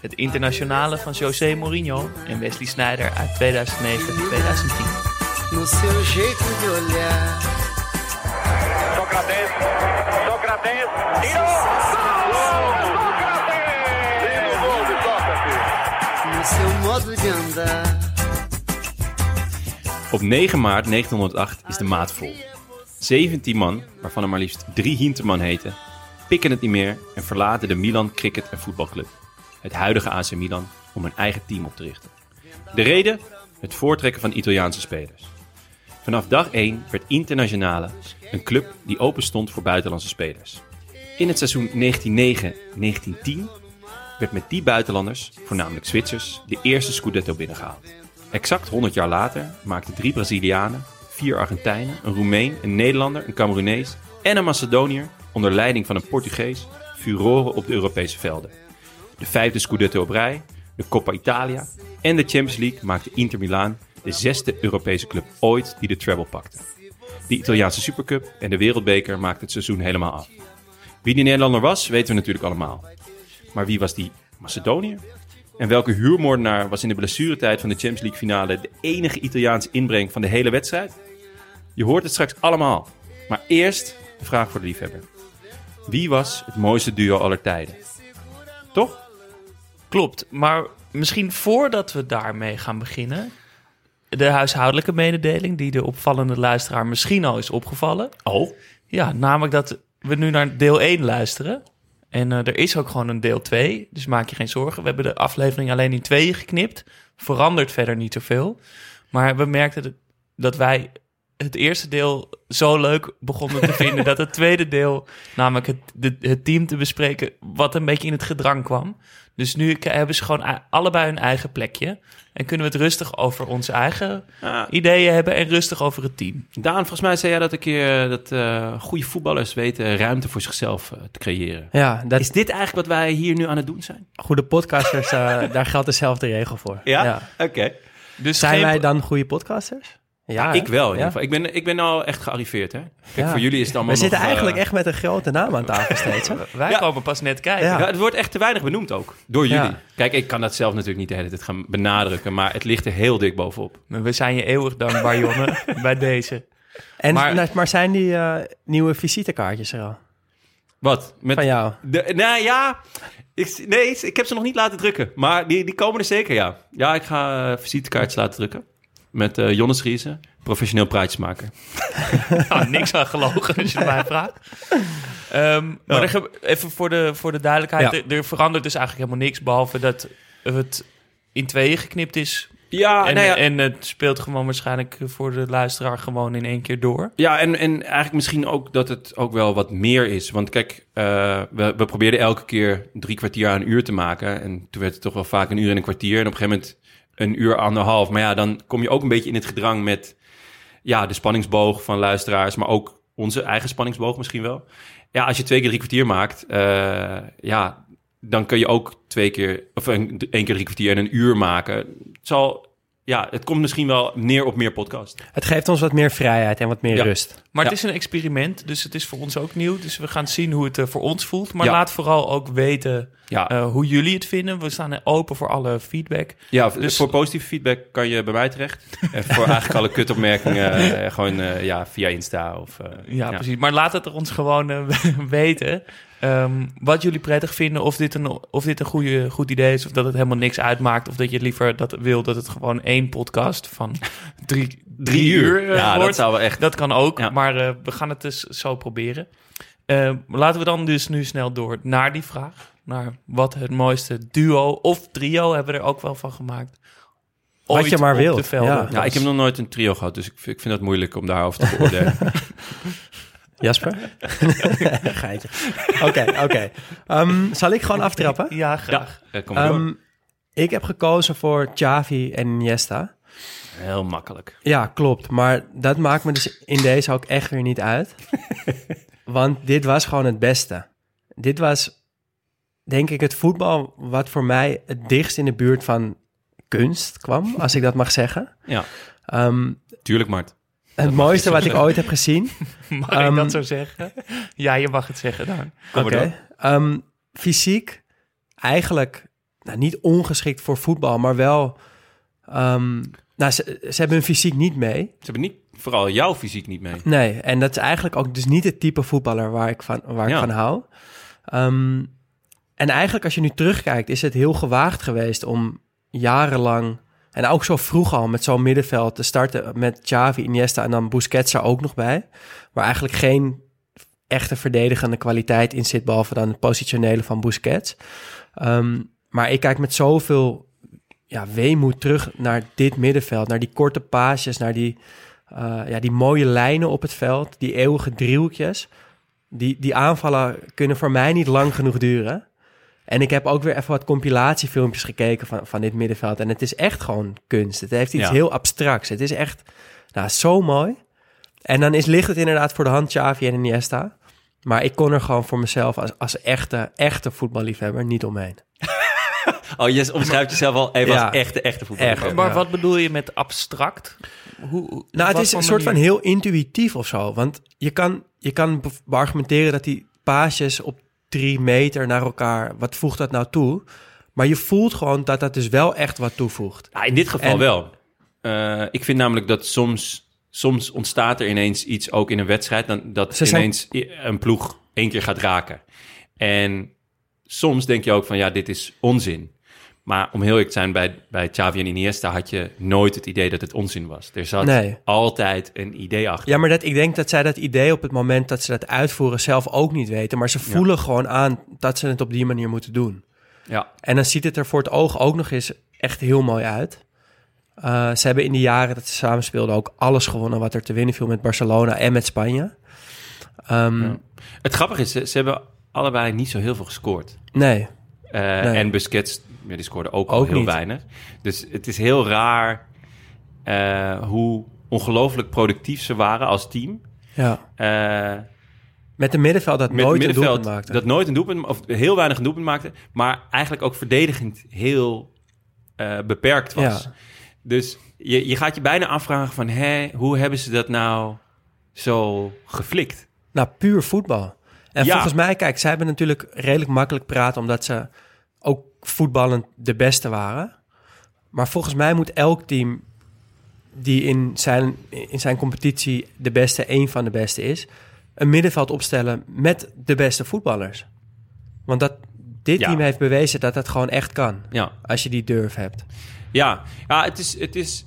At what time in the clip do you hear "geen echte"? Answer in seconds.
323.14-324.56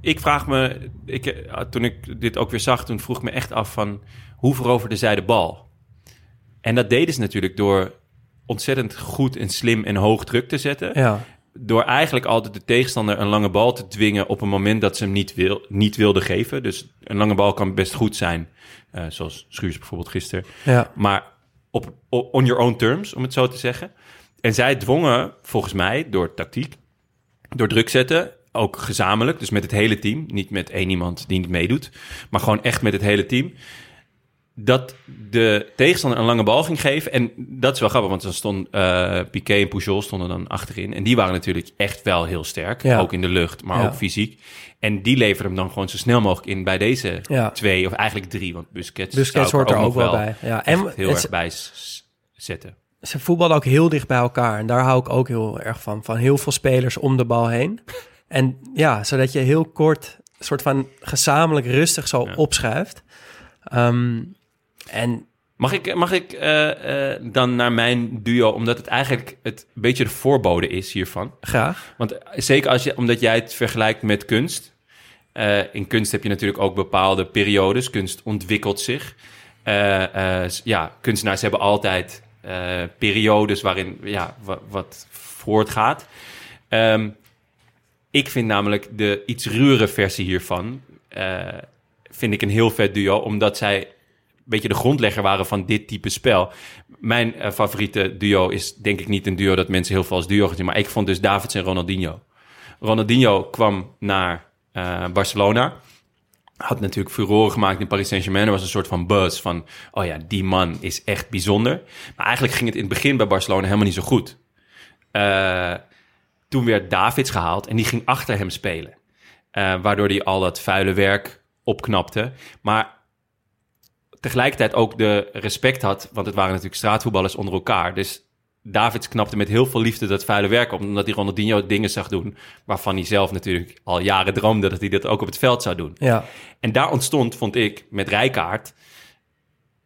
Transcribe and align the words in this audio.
Ik 0.00 0.20
vraag 0.20 0.46
me. 0.46 0.90
Ik, 1.04 1.26
eh, 1.26 1.60
toen 1.60 1.84
ik 1.84 2.20
dit 2.20 2.36
ook 2.36 2.50
weer 2.50 2.60
zag, 2.60 2.84
toen 2.84 3.00
vroeg 3.00 3.16
ik 3.16 3.22
me 3.22 3.30
echt 3.30 3.52
af 3.52 3.72
van. 3.72 4.00
Hoe 4.36 4.54
veroverde 4.54 4.96
zij 4.96 5.14
de 5.14 5.22
bal? 5.22 5.68
En 6.60 6.74
dat 6.74 6.90
deden 6.90 7.14
ze 7.14 7.20
natuurlijk 7.20 7.56
door 7.56 7.92
ontzettend 8.46 8.96
goed 8.98 9.36
en 9.36 9.48
slim 9.48 9.84
en 9.84 9.96
hoog 9.96 10.24
druk 10.24 10.48
te 10.48 10.58
zetten. 10.58 10.90
Ja, 10.94 11.24
Door 11.52 11.82
eigenlijk 11.82 12.24
altijd 12.26 12.54
de 12.54 12.64
tegenstander 12.64 13.18
een 13.20 13.26
lange 13.26 13.50
bal 13.50 13.72
te 13.72 13.88
dwingen 13.88 14.28
op 14.28 14.40
een 14.40 14.48
moment 14.48 14.80
dat 14.80 14.96
ze 14.96 15.04
hem 15.04 15.12
niet, 15.12 15.34
wil, 15.34 15.64
niet 15.68 15.96
wilde 15.96 16.20
geven. 16.20 16.62
Dus 16.62 16.86
een 17.02 17.16
lange 17.16 17.34
bal 17.34 17.52
kan 17.52 17.74
best 17.74 17.94
goed 17.94 18.16
zijn. 18.16 18.48
eh, 18.90 19.04
zoals 19.08 19.46
Schuurs 19.48 19.78
bijvoorbeeld 19.78 20.10
gisteren. 20.10 20.44
ja. 20.64 20.90
Maar 20.94 21.22
op, 21.70 21.92
o- 22.08 22.18
on 22.32 22.44
your 22.44 22.62
own 22.62 22.76
terms, 22.76 23.14
om 23.14 23.22
het 23.22 23.32
zo 23.32 23.48
te 23.48 23.56
zeggen. 23.58 23.92
En 24.40 24.54
zij 24.54 24.76
dwongen, 24.76 25.32
volgens 25.42 25.72
mij, 25.72 26.06
door 26.10 26.34
tactiek, 26.34 26.74
door 27.48 27.68
druk 27.68 27.88
zetten, 27.88 28.30
ook 28.52 28.76
gezamenlijk, 28.76 29.38
dus 29.38 29.50
met 29.50 29.62
het 29.62 29.70
hele 29.72 29.98
team, 29.98 30.24
niet 30.26 30.50
met 30.50 30.70
één 30.70 30.90
iemand 30.90 31.24
die 31.28 31.38
niet 31.40 31.48
meedoet, 31.48 31.90
maar 32.30 32.40
gewoon 32.40 32.62
echt 32.62 32.82
met 32.82 32.92
het 32.92 33.02
hele 33.02 33.26
team, 33.26 33.52
dat 34.56 34.94
de 35.30 35.72
tegenstander 35.76 36.18
een 36.18 36.24
lange 36.24 36.42
bal 36.42 36.62
ging 36.64 36.80
geven. 36.80 37.12
En 37.12 37.30
dat 37.36 37.74
is 37.74 37.80
wel 37.80 37.88
grappig, 37.88 38.10
want 38.10 38.22
dan 38.22 38.32
stond 38.32 38.68
eh 38.70 39.20
Piqué 39.30 39.54
en 39.54 39.68
Pujol 39.68 40.02
stonden 40.02 40.28
dan 40.28 40.46
achterin. 40.48 40.94
En 40.94 41.02
die 41.02 41.16
waren 41.16 41.32
natuurlijk 41.32 41.70
echt 41.76 42.02
wel 42.02 42.24
heel 42.24 42.44
sterk, 42.44 42.82
Ja. 42.82 42.98
ook 42.98 43.12
in 43.12 43.20
de 43.20 43.28
lucht, 43.28 43.64
maar 43.64 43.80
Ja. 43.80 43.86
ook 43.86 43.94
fysiek. 43.94 44.40
En 44.78 45.02
die 45.02 45.16
leverden 45.16 45.46
hem 45.46 45.54
dan 45.56 45.68
gewoon 45.70 45.88
zo 45.88 45.96
snel 45.96 46.20
mogelijk 46.20 46.46
in 46.48 46.64
bij 46.64 46.78
deze 46.78 47.20
Ja. 47.28 47.50
twee, 47.50 47.86
of 47.86 47.92
eigenlijk 47.92 48.30
drie, 48.30 48.52
want 48.54 48.70
Busquets, 48.70 49.14
Busquets 49.14 49.50
hoort 49.50 49.70
er 49.70 49.76
ook 49.76 49.94
wel 49.94 50.10
bij. 50.10 50.34
Ja, 50.42 50.64
en 50.64 50.92
heel 50.96 51.10
erg 51.10 51.28
bij 51.28 51.50
zetten. 52.32 52.74
ze 53.02 53.18
voetballen 53.18 53.56
ook 53.56 53.64
heel 53.64 53.88
dicht 53.88 54.06
bij 54.06 54.18
elkaar. 54.18 54.58
En 54.58 54.66
daar 54.66 54.82
hou 54.82 54.98
ik 55.00 55.08
ook 55.08 55.28
heel 55.28 55.60
erg 55.60 55.82
van. 55.82 56.04
Van 56.04 56.16
heel 56.16 56.38
veel 56.38 56.52
spelers 56.52 56.96
om 56.96 57.16
de 57.16 57.24
bal 57.24 57.48
heen. 57.48 57.80
En 58.28 58.58
ja, 58.74 59.04
zodat 59.04 59.32
je 59.32 59.38
heel 59.38 59.64
kort, 59.64 60.18
soort 60.38 60.62
van 60.62 60.88
gezamenlijk 61.00 61.66
rustig 61.66 62.08
zo 62.08 62.28
opschuift. 62.36 63.02
Ehm, 63.64 64.22
en 64.90 65.26
Mag 65.56 65.72
ik, 65.72 65.94
mag 65.94 66.12
ik 66.12 66.32
eh, 66.32 67.12
eh, 67.12 67.20
dan 67.22 67.56
naar 67.56 67.72
mijn 67.72 68.22
duo, 68.22 68.50
omdat 68.50 68.76
het 68.76 68.86
eigenlijk 68.86 69.36
het 69.42 69.66
een 69.74 69.82
beetje 69.82 70.04
de 70.04 70.10
voorbode 70.10 70.66
is 70.66 70.92
hiervan? 70.92 71.34
graag. 71.40 71.94
Want 71.96 72.18
zeker 72.36 72.70
als 72.70 72.84
je, 72.84 72.96
omdat 72.96 73.20
jij 73.20 73.34
het 73.34 73.54
vergelijkt 73.54 74.02
met 74.02 74.24
kunst. 74.24 74.74
Eh, 75.32 75.74
in 75.74 75.86
kunst 75.86 76.12
heb 76.12 76.22
je 76.22 76.28
natuurlijk 76.28 76.58
ook 76.58 76.74
bepaalde 76.74 77.26
periodes. 77.26 77.90
Kunst 77.90 78.20
ontwikkelt 78.24 78.80
zich. 78.80 79.14
Ja, 80.64 80.96
kunstenaars 81.00 81.42
hebben 81.42 81.60
altijd 81.60 82.22
periodes 82.98 83.62
waarin 83.62 83.98
ja, 84.02 84.36
wat, 84.42 84.60
wat 84.68 85.06
voortgaat. 85.10 86.06
Ehm, 86.68 87.08
ik 88.10 88.28
vind 88.28 88.46
namelijk 88.46 88.88
de 88.90 89.22
iets 89.26 89.46
ruwere 89.46 89.88
versie 89.88 90.24
hiervan... 90.24 90.82
vind 92.10 92.32
ik 92.32 92.42
een 92.42 92.50
heel 92.50 92.70
vet 92.70 92.94
duo, 92.94 93.16
omdat 93.16 93.56
zij 93.56 93.93
beetje 94.44 94.68
de 94.68 94.74
grondlegger 94.74 95.22
waren 95.22 95.46
van 95.46 95.66
dit 95.66 95.88
type 95.88 96.08
spel. 96.08 96.52
Mijn 96.86 97.34
eh, 97.34 97.50
favoriete 97.50 98.16
duo 98.16 98.48
is 98.48 98.74
denk 98.74 99.00
ik 99.00 99.08
niet 99.08 99.26
een 99.26 99.36
duo 99.36 99.54
dat 99.54 99.68
mensen 99.68 99.94
heel 99.94 100.04
veel 100.04 100.16
als 100.16 100.26
duo 100.26 100.46
gaan 100.46 100.56
zien, 100.56 100.64
maar 100.64 100.78
ik 100.78 100.88
vond 100.88 101.06
dus 101.06 101.20
Davids 101.20 101.54
en 101.54 101.62
Ronaldinho. 101.62 102.22
Ronaldinho 102.80 103.44
kwam 103.44 103.96
naar 103.98 104.46
eh, 104.72 105.08
Barcelona. 105.08 105.76
Had 106.56 106.80
natuurlijk 106.80 107.14
furoren 107.14 107.52
gemaakt 107.52 107.80
in 107.80 107.86
Paris 107.86 108.08
Saint-Germain. 108.08 108.46
Er 108.46 108.52
was 108.52 108.62
een 108.62 108.68
soort 108.68 108.86
van 108.86 109.06
buzz 109.06 109.40
van... 109.40 109.66
oh 109.92 110.04
ja, 110.04 110.18
die 110.28 110.44
man 110.44 110.76
is 110.80 111.04
echt 111.04 111.30
bijzonder. 111.30 111.82
Maar 112.16 112.26
eigenlijk 112.26 112.56
ging 112.56 112.66
het 112.66 112.78
in 112.78 112.84
het 112.84 112.94
begin 112.94 113.16
bij 113.16 113.26
Barcelona 113.26 113.62
helemaal 113.62 113.84
niet 113.84 113.94
zo 113.94 114.02
goed. 114.02 114.38
Eh, 115.10 115.74
toen 116.48 116.64
werd 116.64 116.90
Davids 116.90 117.30
gehaald 117.30 117.66
en 117.66 117.76
die 117.76 117.84
ging 117.84 118.02
achter 118.04 118.38
hem 118.38 118.50
spelen. 118.50 118.98
Waardoor 119.82 120.08
hij 120.08 120.24
al 120.24 120.40
dat 120.40 120.60
vuile 120.60 120.92
werk 120.92 121.44
opknapte. 121.64 122.32
Maar 122.60 122.93
tegelijkertijd 124.24 124.74
ook 124.74 124.98
de 124.98 125.28
respect 125.32 125.82
had... 125.82 126.10
want 126.12 126.26
het 126.26 126.34
waren 126.34 126.50
natuurlijk 126.50 126.76
straatvoetballers 126.76 127.34
onder 127.34 127.54
elkaar. 127.54 127.94
Dus 127.94 128.22
Davids 128.62 129.08
knapte 129.08 129.36
met 129.36 129.48
heel 129.48 129.66
veel 129.66 129.80
liefde 129.80 130.06
dat 130.06 130.24
vuile 130.24 130.48
werk 130.48 130.72
op... 130.72 130.80
omdat 130.80 131.06
hij 131.06 131.14
Ronaldinho 131.14 131.66
dingen 131.66 131.90
zag 131.90 132.08
doen... 132.08 132.36
waarvan 132.64 132.94
hij 132.94 133.04
zelf 133.04 133.32
natuurlijk 133.32 133.80
al 133.84 133.98
jaren 133.98 134.34
droomde... 134.34 134.68
dat 134.68 134.80
hij 134.80 134.88
dat 134.88 135.06
ook 135.06 135.20
op 135.20 135.26
het 135.26 135.38
veld 135.38 135.62
zou 135.62 135.76
doen. 135.76 135.96
Ja. 135.98 136.24
En 136.60 136.72
daar 136.72 136.90
ontstond, 136.90 137.36
vond 137.36 137.56
ik, 137.56 137.84
met 137.90 138.08
Rijkaard... 138.08 138.74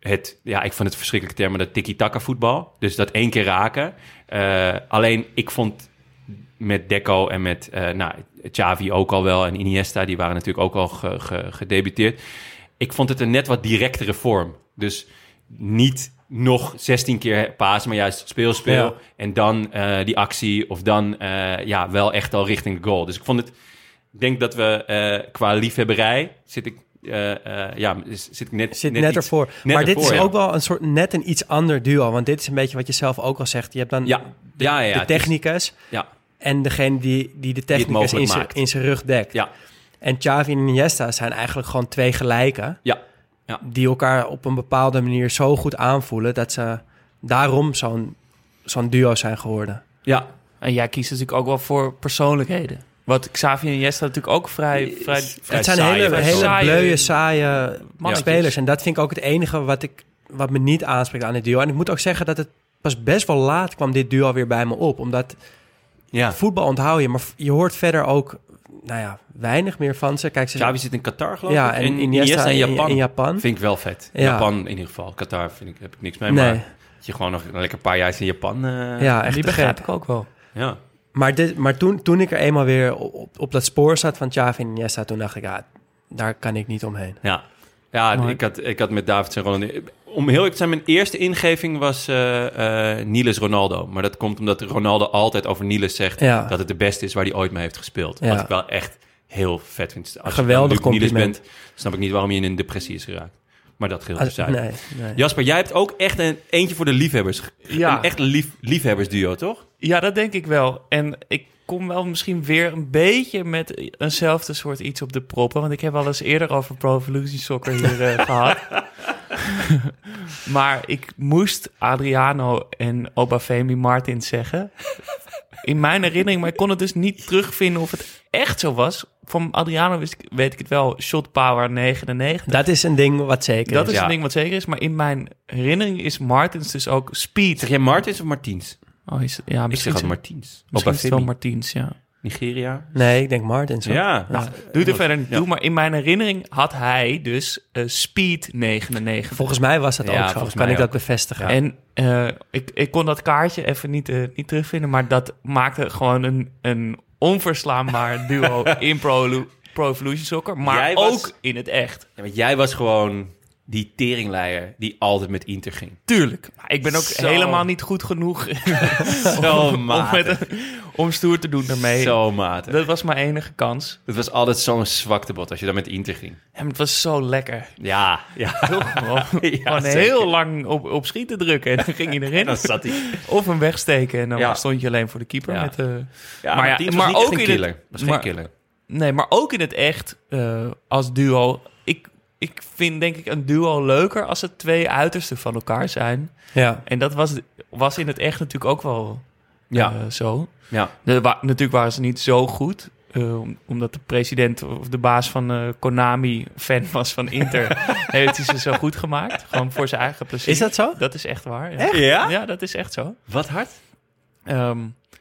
het, 0.00 0.40
ja, 0.42 0.62
ik 0.62 0.72
vond 0.72 0.88
het 0.88 0.98
verschrikkelijke 0.98 1.42
term, 1.42 1.56
maar 1.56 1.66
dat 1.66 1.74
tiki-taka 1.74 2.20
voetbal. 2.20 2.76
Dus 2.78 2.96
dat 2.96 3.10
één 3.10 3.30
keer 3.30 3.44
raken. 3.44 3.94
Eh, 4.26 4.74
alleen, 4.88 5.26
ik 5.34 5.50
vond 5.50 5.90
met 6.56 6.88
Deco 6.88 7.28
en 7.28 7.42
met 7.42 7.68
eh 7.68 7.90
nou, 7.90 8.12
Xavi 8.50 8.92
ook 8.92 9.12
al 9.12 9.22
wel... 9.22 9.46
en 9.46 9.60
Iniesta, 9.60 10.04
die 10.04 10.16
waren 10.16 10.34
natuurlijk 10.34 10.64
ook 10.64 10.74
al 10.74 10.88
ge- 10.88 11.20
ge- 11.20 11.46
gedebuteerd. 11.50 12.20
Ik 12.78 12.92
vond 12.92 13.08
het 13.08 13.20
een 13.20 13.30
net 13.30 13.46
wat 13.46 13.62
directere 13.62 14.14
vorm. 14.14 14.56
Dus 14.74 15.06
niet 15.46 16.12
nog 16.26 16.74
16 16.76 17.18
keer 17.18 17.52
pasen, 17.52 17.88
maar 17.88 17.98
juist 17.98 18.28
speel, 18.28 18.52
speel. 18.54 18.84
Ja. 18.84 18.94
En 19.16 19.32
dan 19.32 19.72
eh, 19.72 20.04
die 20.04 20.16
actie 20.16 20.70
of 20.70 20.82
dan 20.82 21.18
eh, 21.18 21.64
ja, 21.66 21.90
wel 21.90 22.12
echt 22.12 22.34
al 22.34 22.46
richting 22.46 22.76
de 22.80 22.88
goal. 22.88 23.04
Dus 23.04 23.16
ik 23.16 23.24
vond 23.24 23.38
het... 23.40 23.48
Ik 24.12 24.20
denk 24.20 24.40
dat 24.40 24.54
we 24.54 24.84
eh, 24.84 25.30
qua 25.32 25.52
liefhebberij 25.52 26.32
zit 26.44 26.66
ik... 26.66 26.76
ja, 27.76 27.96
zit 28.10 28.40
ik 28.40 28.52
net, 28.52 28.76
Zit 28.76 28.92
net, 28.92 29.04
iets- 29.04 29.16
ervoor. 29.16 29.48
net 29.64 29.74
maar 29.74 29.84
dit 29.84 29.98
is 29.98 30.08
ja. 30.08 30.20
ook 30.20 30.32
wel 30.32 30.54
een 30.54 30.62
soort 30.62 30.80
net 30.80 31.12
een 31.14 31.30
iets 31.30 31.46
ander 31.48 31.82
duo. 31.82 32.10
Want 32.10 32.26
dit 32.26 32.40
is 32.40 32.46
een 32.46 32.54
beetje 32.54 32.76
wat 32.76 32.86
je 32.86 32.92
zelf 32.92 33.18
ook 33.18 33.38
al 33.38 33.46
zegt. 33.46 33.72
Je 33.72 33.78
hebt 33.78 33.90
dan 33.90 34.06
Ja, 34.06 34.22
ja, 34.56 34.80
ja. 34.80 34.92
de 34.94 35.00
is- 35.00 35.06
technicus 35.06 35.74
Ja, 35.88 36.08
en 36.38 36.62
degene 36.62 36.98
die, 36.98 37.32
die 37.34 37.54
de 37.54 37.64
technicus 37.64 38.12
in 38.52 38.66
zijn 38.66 38.82
rug 38.82 39.02
dekt. 39.02 39.32
ja, 39.32 39.50
En 39.98 40.18
Xavi 40.18 40.52
en 40.52 40.58
Iniesta 40.58 41.12
zijn 41.12 41.32
eigenlijk 41.32 41.68
gewoon 41.68 41.88
twee 41.88 42.12
gelijken... 42.12 42.78
ja. 42.82 42.98
die 43.62 43.86
elkaar 43.86 44.26
op 44.26 44.44
een 44.44 44.54
bepaalde 44.54 45.00
manier 45.00 45.30
zo 45.30 45.56
goed 45.56 45.76
aanvoelen... 45.76 46.34
dat 46.34 46.52
ze 46.52 46.78
daarom 47.20 47.74
zo'n 47.74 48.16
zo'n 48.64 48.88
duo 48.88 49.14
zijn 49.14 49.38
geworden. 49.38 49.82
Ja, 50.02 50.26
En 50.58 50.72
jij 50.72 50.88
kiest 50.88 51.10
natuurlijk 51.10 51.38
ook 51.38 51.46
wel 51.46 51.58
voor 51.58 51.94
persoonlijkheden. 51.94 52.80
Wat 53.04 53.30
Xavi 53.30 53.66
en 53.66 53.72
Iniesta 53.72 54.06
natuurlijk 54.06 54.34
ook 54.34 54.48
vrij... 54.48 54.94
vrij 55.02 55.20
Vrij 55.20 55.56
het 55.56 55.64
zijn 55.64 55.76
saaie, 55.76 56.02
hele, 56.02 56.16
hele 56.16 56.36
saaie 56.36 56.64
bleuwe, 56.64 56.96
saaie 56.96 57.78
mannetjes. 57.96 58.18
spelers. 58.18 58.56
En 58.56 58.64
dat 58.64 58.82
vind 58.82 58.96
ik 58.96 59.02
ook 59.02 59.10
het 59.10 59.20
enige 59.20 59.62
wat, 59.62 59.82
ik, 59.82 60.04
wat 60.30 60.50
me 60.50 60.58
niet 60.58 60.84
aanspreekt 60.84 61.24
aan 61.24 61.32
dit 61.32 61.44
duo. 61.44 61.60
En 61.60 61.68
ik 61.68 61.74
moet 61.74 61.90
ook 61.90 61.98
zeggen 61.98 62.26
dat 62.26 62.36
het 62.36 62.48
pas 62.80 63.02
best 63.02 63.26
wel 63.26 63.36
laat 63.36 63.74
kwam 63.74 63.92
dit 63.92 64.10
duo 64.10 64.32
weer 64.32 64.46
bij 64.46 64.66
me 64.66 64.74
op. 64.74 64.98
Omdat 64.98 65.36
ja. 66.10 66.32
voetbal 66.32 66.66
onthoud 66.66 67.00
je, 67.00 67.08
maar 67.08 67.22
je 67.36 67.50
hoort 67.50 67.74
verder 67.76 68.04
ook 68.04 68.38
nou 68.84 69.00
ja, 69.00 69.18
weinig 69.32 69.78
meer 69.78 69.94
van 69.96 70.18
ze. 70.18 70.30
Kijk, 70.30 70.48
ze 70.48 70.58
Xavi 70.58 70.78
zit 70.78 70.92
in 70.92 71.00
Qatar, 71.00 71.38
geloof 71.38 71.54
Ja, 71.54 71.74
ik. 71.74 71.86
en 71.86 71.98
Iniesta 71.98 72.44
in 72.44 72.50
in- 72.50 72.56
Japan. 72.56 72.88
in 72.90 72.96
Japan. 72.96 73.40
Vind 73.40 73.56
ik 73.56 73.62
wel 73.62 73.76
vet. 73.76 74.10
Ja. 74.12 74.22
Japan 74.22 74.54
in 74.58 74.68
ieder 74.68 74.86
geval. 74.86 75.12
Qatar 75.12 75.50
vind 75.50 75.70
ik, 75.70 75.76
heb 75.80 75.94
ik 75.94 76.00
niks 76.02 76.18
mee. 76.18 76.30
Nee. 76.32 76.44
Maar 76.44 76.64
dat 76.96 77.06
je 77.06 77.12
gewoon 77.12 77.30
nog 77.32 77.42
een 77.52 77.60
lekker 77.60 77.78
paar 77.78 77.96
jaar 77.96 78.14
in 78.18 78.26
Japan... 78.26 78.64
eh, 78.64 79.02
ja, 79.02 79.24
echt 79.24 79.34
die 79.34 79.44
begrijp 79.44 79.76
gek. 79.76 79.78
ik 79.86 79.88
ook 79.88 80.04
wel. 80.04 80.26
ja. 80.52 80.76
Maar, 81.12 81.34
dit, 81.34 81.56
maar 81.56 81.76
toen, 81.76 82.02
toen 82.02 82.20
ik 82.20 82.30
er 82.30 82.38
eenmaal 82.38 82.64
weer 82.64 82.94
op, 82.96 83.38
op 83.38 83.52
dat 83.52 83.64
spoor 83.64 83.98
zat 83.98 84.16
van 84.16 84.28
Xavi 84.28 84.62
en 84.62 84.68
Iniesta, 84.68 85.04
toen 85.04 85.18
dacht 85.18 85.36
ik, 85.36 85.42
ja, 85.42 85.64
daar 86.08 86.34
kan 86.34 86.56
ik 86.56 86.66
niet 86.66 86.84
omheen. 86.84 87.16
Ja, 87.22 87.42
ja 87.92 88.14
Maar- 88.14 88.30
ik, 88.30 88.40
had, 88.40 88.64
ik 88.64 88.78
had 88.78 88.90
met 88.90 89.06
David 89.06 89.36
en 89.36 89.42
Ronaldo... 89.42 89.66
Om 90.04 90.24
heel 90.24 90.32
eerlijk 90.36 90.50
te 90.52 90.56
zijn, 90.58 90.68
mijn 90.68 90.82
eerste 90.84 91.18
ingeving 91.18 91.78
was 91.78 92.08
eh 92.08 92.98
eh 92.98 93.06
Niels 93.06 93.38
Ronaldo. 93.38 93.86
Maar 93.86 94.02
dat 94.02 94.16
komt 94.16 94.38
omdat 94.38 94.60
Ronaldo 94.60 95.04
altijd 95.04 95.46
over 95.46 95.64
Niels 95.64 95.94
zegt... 95.94 96.20
Ja. 96.20 96.46
dat 96.46 96.58
het 96.58 96.68
de 96.68 96.74
beste 96.74 97.04
is 97.04 97.14
waar 97.14 97.24
hij 97.24 97.34
ooit 97.34 97.50
mee 97.52 97.62
heeft 97.62 97.76
gespeeld. 97.76 98.18
Ja. 98.20 98.28
Wat 98.28 98.40
ik 98.40 98.48
wel 98.48 98.68
echt 98.68 98.98
heel 99.26 99.58
vet 99.64 99.92
vind. 99.92 100.16
Als 100.20 100.34
Geweldig 100.34 100.78
je 100.78 100.88
Niels 100.88 100.98
compliment. 100.98 101.40
bent, 101.40 101.50
snap 101.74 101.92
ik 101.92 101.98
niet 101.98 102.10
waarom 102.10 102.30
je 102.30 102.36
in 102.36 102.44
een 102.44 102.56
depressie 102.56 102.94
is 102.94 103.04
geraakt. 103.04 103.36
Maar 103.76 103.88
dat 103.88 104.08
Als- 104.08 104.18
terzijde. 104.18 104.52
nee, 104.60 104.70
nee. 104.98 105.12
Jasper, 105.16 105.42
jij 105.42 105.56
hebt 105.56 105.72
ook 105.72 105.94
echt 105.96 106.18
een 106.18 106.38
eentje 106.50 106.74
voor 106.74 106.84
de 106.84 106.92
liefhebbers. 106.92 107.40
Ja. 107.68 107.96
Een 107.96 108.02
echt 108.02 108.18
lief, 108.18 108.46
liefhebbersduo, 108.60 109.34
toch? 109.34 109.66
Ja, 109.78 110.00
dat 110.00 110.14
denk 110.14 110.32
ik 110.32 110.46
wel. 110.46 110.80
En 110.88 111.18
ik 111.28 111.46
kom 111.64 111.88
wel 111.88 112.04
misschien 112.04 112.44
weer 112.44 112.72
een 112.72 112.90
beetje 112.90 113.44
met 113.44 113.92
eenzelfde 114.00 114.52
soort 114.52 114.78
iets 114.80 115.02
op 115.02 115.12
de 115.12 115.20
proppen. 115.22 115.60
Want 115.60 115.72
ik 115.72 115.80
heb 115.80 115.92
wel 115.92 116.06
eens 116.06 116.20
eerder 116.22 116.50
over 116.52 116.76
Pro 116.76 116.98
Evolution 116.98 117.38
Soccer 117.38 117.72
hier 117.72 118.02
eh, 118.02 118.24
gehad. 118.26 118.58
maar 120.50 120.82
ik 120.86 121.06
moest 121.16 121.70
Adriano 121.78 122.68
en 122.76 123.10
Obafemi 123.14 123.76
Martins 123.76 124.26
zeggen. 124.28 124.70
In 125.62 125.80
mijn 125.80 126.02
herinnering, 126.02 126.40
maar 126.40 126.50
ik 126.50 126.56
kon 126.56 126.70
het 126.70 126.78
dus 126.78 126.94
niet 126.94 127.26
terugvinden 127.26 127.82
of 127.82 127.90
het 127.90 128.22
echt 128.30 128.60
zo 128.60 128.74
was. 128.74 129.04
Van 129.24 129.50
Adriano 129.50 129.98
wist 129.98 130.12
ik, 130.18 130.28
weet 130.34 130.52
ik 130.52 130.58
het 130.58 130.68
wel, 130.68 131.00
shot 131.00 131.32
power 131.32 131.70
99. 131.70 132.44
Dat 132.52 132.68
is 132.68 132.82
een 132.82 132.94
ding 132.94 133.20
wat 133.26 133.44
zeker 133.44 133.72
Dat 133.72 133.86
is. 133.86 133.92
is 133.92 133.96
Ja. 133.98 134.02
een 134.02 134.08
ding 134.10 134.22
wat 134.22 134.32
zeker 134.32 134.56
is. 134.56 134.66
Maar 134.66 134.80
in 134.80 134.96
mijn 134.96 135.28
herinnering 135.46 136.02
is 136.02 136.18
Martins 136.18 136.70
dus 136.72 136.88
ook 136.88 137.08
speed. 137.12 137.58
Zeg 137.58 137.68
jij 137.68 137.78
Martins 137.78 138.20
of 138.20 138.26
Martins? 138.26 138.78
Oh, 139.08 139.22
is, 139.22 139.40
ja, 139.44 139.62
Ik 139.64 139.68
misschien 139.70 139.92
zeg 139.92 140.02
Martins. 140.02 140.64
Misschien 140.70 140.92
is 140.92 141.02
het 141.02 141.10
wel 141.10 141.20
Obafemi. 141.20 141.24
Martins, 141.50 141.72
ja. 141.72 141.92
Nigeria. 142.22 142.86
Nee, 142.92 143.22
ik 143.22 143.28
denk 143.28 143.44
Martins. 143.44 143.84
Ja. 143.84 144.26
Nou, 144.30 144.48
Doe 144.72 144.84
er 144.84 144.94
verder 144.94 145.16
niet 145.16 145.28
Ja. 145.28 145.36
toe, 145.36 145.46
maar 145.46 145.62
in 145.62 145.72
mijn 145.72 145.92
herinnering 145.92 146.46
had 146.48 146.72
hij 146.72 147.20
dus 147.22 147.68
eh, 147.72 147.82
Speed 147.86 148.48
99. 148.52 149.36
Volgens 149.36 149.58
mij 149.58 149.80
was 149.80 149.96
dat 149.96 150.06
Ja, 150.06 150.12
ook 150.20 150.26
zo. 150.26 150.32
volgens 150.32 150.54
Kan 150.54 150.64
mij 150.64 150.72
ik 150.72 150.78
dat 150.80 150.90
bevestigen? 150.90 151.46
En 151.46 151.74
eh, 151.94 152.28
ik, 152.50 152.70
ik 152.74 152.90
kon 152.90 153.04
dat 153.06 153.22
kaartje 153.22 153.66
even 153.66 153.90
niet, 153.90 154.08
eh, 154.08 154.22
niet 154.34 154.48
terugvinden, 154.48 154.90
maar 154.90 155.08
dat 155.08 155.34
maakte 155.42 155.90
gewoon 155.90 156.22
een, 156.22 156.50
een 156.60 156.98
onverslaanbaar 157.18 158.26
duo 158.26 158.62
in 158.78 158.98
Pro, 158.98 159.46
Pro 159.72 159.90
Evolution 159.90 160.24
Soccer, 160.24 160.58
maar 160.58 160.76
Jij 160.76 160.94
was- 160.94 161.12
ook 161.12 161.32
in 161.40 161.56
het 161.56 161.68
echt. 161.68 162.06
Ja, 162.14 162.22
want 162.22 162.36
jij 162.36 162.56
was 162.56 162.74
gewoon 162.74 163.26
die 163.70 163.92
teringleier 163.96 164.74
die 164.78 164.96
altijd 164.98 165.30
met 165.30 165.44
Inter 165.44 165.72
ging. 165.72 165.90
Tuurlijk. 166.04 166.48
Maar 166.56 166.72
ik 166.72 166.82
ben 166.82 166.94
ook 166.94 167.02
Zo. 167.02 167.26
helemaal 167.26 167.64
niet 167.64 167.82
goed 167.82 168.02
genoeg 168.02 168.48
Zo 169.42 169.56
om, 169.56 169.84
met 170.12 170.38
om 170.94 171.10
stoer 171.12 171.38
te 171.38 171.48
doen 171.48 171.64
daarmee. 171.66 172.02
Zo 172.02 172.32
matig. 172.32 172.72
Dat 172.72 172.84
was 172.86 173.02
mijn 173.02 173.18
enige 173.18 173.52
kans. 173.52 174.00
Het 174.06 174.16
was 174.16 174.30
altijd 174.30 174.58
zo'n 174.58 174.86
zwaktebot 174.86 175.50
als 175.50 175.60
je 175.60 175.66
dan 175.66 175.74
met 175.74 175.88
Inter 175.88 176.14
ging. 176.14 176.34
En 176.52 176.66
het 176.68 176.76
was 176.78 177.00
zo 177.00 177.22
lekker. 177.22 177.66
Ja, 177.82 178.20
ja. 178.36 178.48
Gewoon, 178.94 179.22
Ja, 179.40 179.82
heel 179.82 180.26
lang 180.26 180.66
op, 180.66 180.84
op 180.84 181.06
schieten 181.06 181.38
drukken. 181.38 181.70
En 181.78 181.84
dan 181.84 181.94
ging 181.94 182.08
hij 182.18 182.20
erin. 182.28 182.46
Dan 182.46 182.56
zat 182.56 182.82
hij. 182.82 182.92
Of 183.26 183.46
hem 183.46 183.58
wegsteken. 183.58 184.20
En 184.20 184.28
dan 184.28 184.38
Ja. 184.38 184.54
stond 184.54 184.80
je 184.80 184.86
alleen 184.86 185.08
voor 185.08 185.20
de 185.20 185.26
keeper. 185.26 185.54
Ja. 185.54 185.60
Met, 185.62 185.78
eh, 185.78 185.86
Ja, 186.42 186.54
Maar 186.54 186.66
ja, 186.82 186.90
maar 186.92 186.96
was 186.96 187.06
niet 187.06 187.16
ook 187.16 187.32
in 187.32 187.38
het- 187.38 187.46
killer. 187.46 187.82
was 187.90 188.00
geen 188.00 188.10
maar- 188.10 188.18
killer. 188.20 188.50
nee, 188.86 189.12
maar 189.12 189.26
ook 189.28 189.52
in 189.52 189.60
het 189.60 189.72
echt 189.72 190.16
eh, 190.28 190.66
als 190.88 191.12
duo. 191.12 191.62
Ik, 192.38 192.62
vind 192.74 193.00
denk 193.00 193.16
ik 193.16 193.26
een 193.26 193.46
duo 193.46 193.84
leuker 193.84 194.26
als 194.26 194.40
het 194.40 194.58
twee 194.58 194.90
uitersten 194.90 195.36
van 195.36 195.54
elkaar 195.54 195.88
zijn. 195.88 196.30
Ja. 196.52 196.82
En 196.84 196.98
dat 196.98 197.14
was, 197.14 197.32
was 197.68 197.98
in 197.98 198.06
het 198.06 198.18
echt 198.18 198.38
natuurlijk 198.38 198.70
ook 198.70 198.82
wel 198.82 199.20
Ja. 199.68 199.92
eh, 199.92 200.10
zo. 200.10 200.48
Ja. 200.68 200.90
De, 201.02 201.20
wa- 201.20 201.38
natuurlijk 201.40 201.72
waren 201.72 201.92
ze 201.92 202.00
niet 202.00 202.20
zo 202.20 202.46
goed. 202.46 202.88
eh, 203.12 203.40
om- 203.40 203.58
omdat 203.66 203.92
de 203.92 203.98
president 204.06 204.62
of 204.62 204.88
de 204.88 204.98
baas 204.98 205.30
van 205.30 205.50
eh, 205.50 205.68
Konami 205.78 206.46
fan 206.56 206.82
was 206.92 207.12
van 207.12 207.30
Inter. 207.30 207.66
heeft 208.18 208.36
hij 208.36 208.44
ze 208.46 208.58
zo 208.58 208.72
goed 208.72 208.96
gemaakt. 208.96 209.44
Gewoon 209.48 209.72
voor 209.72 209.88
zijn 209.88 210.00
eigen 210.00 210.26
plezier. 210.26 210.48
Is 210.48 210.58
dat 210.58 210.74
zo? 210.74 210.94
Dat 210.98 211.14
is 211.14 211.24
echt 211.26 211.44
waar. 211.44 211.72
Ja. 211.72 211.78
Echt? 211.78 211.96
Ja? 211.96 212.28
Ja, 212.30 212.46
dat 212.46 212.62
is 212.62 212.74
echt 212.74 212.92
zo. 212.92 213.14
Wat 213.24 213.48
hard? 213.48 213.68
Ehm, 214.44 214.78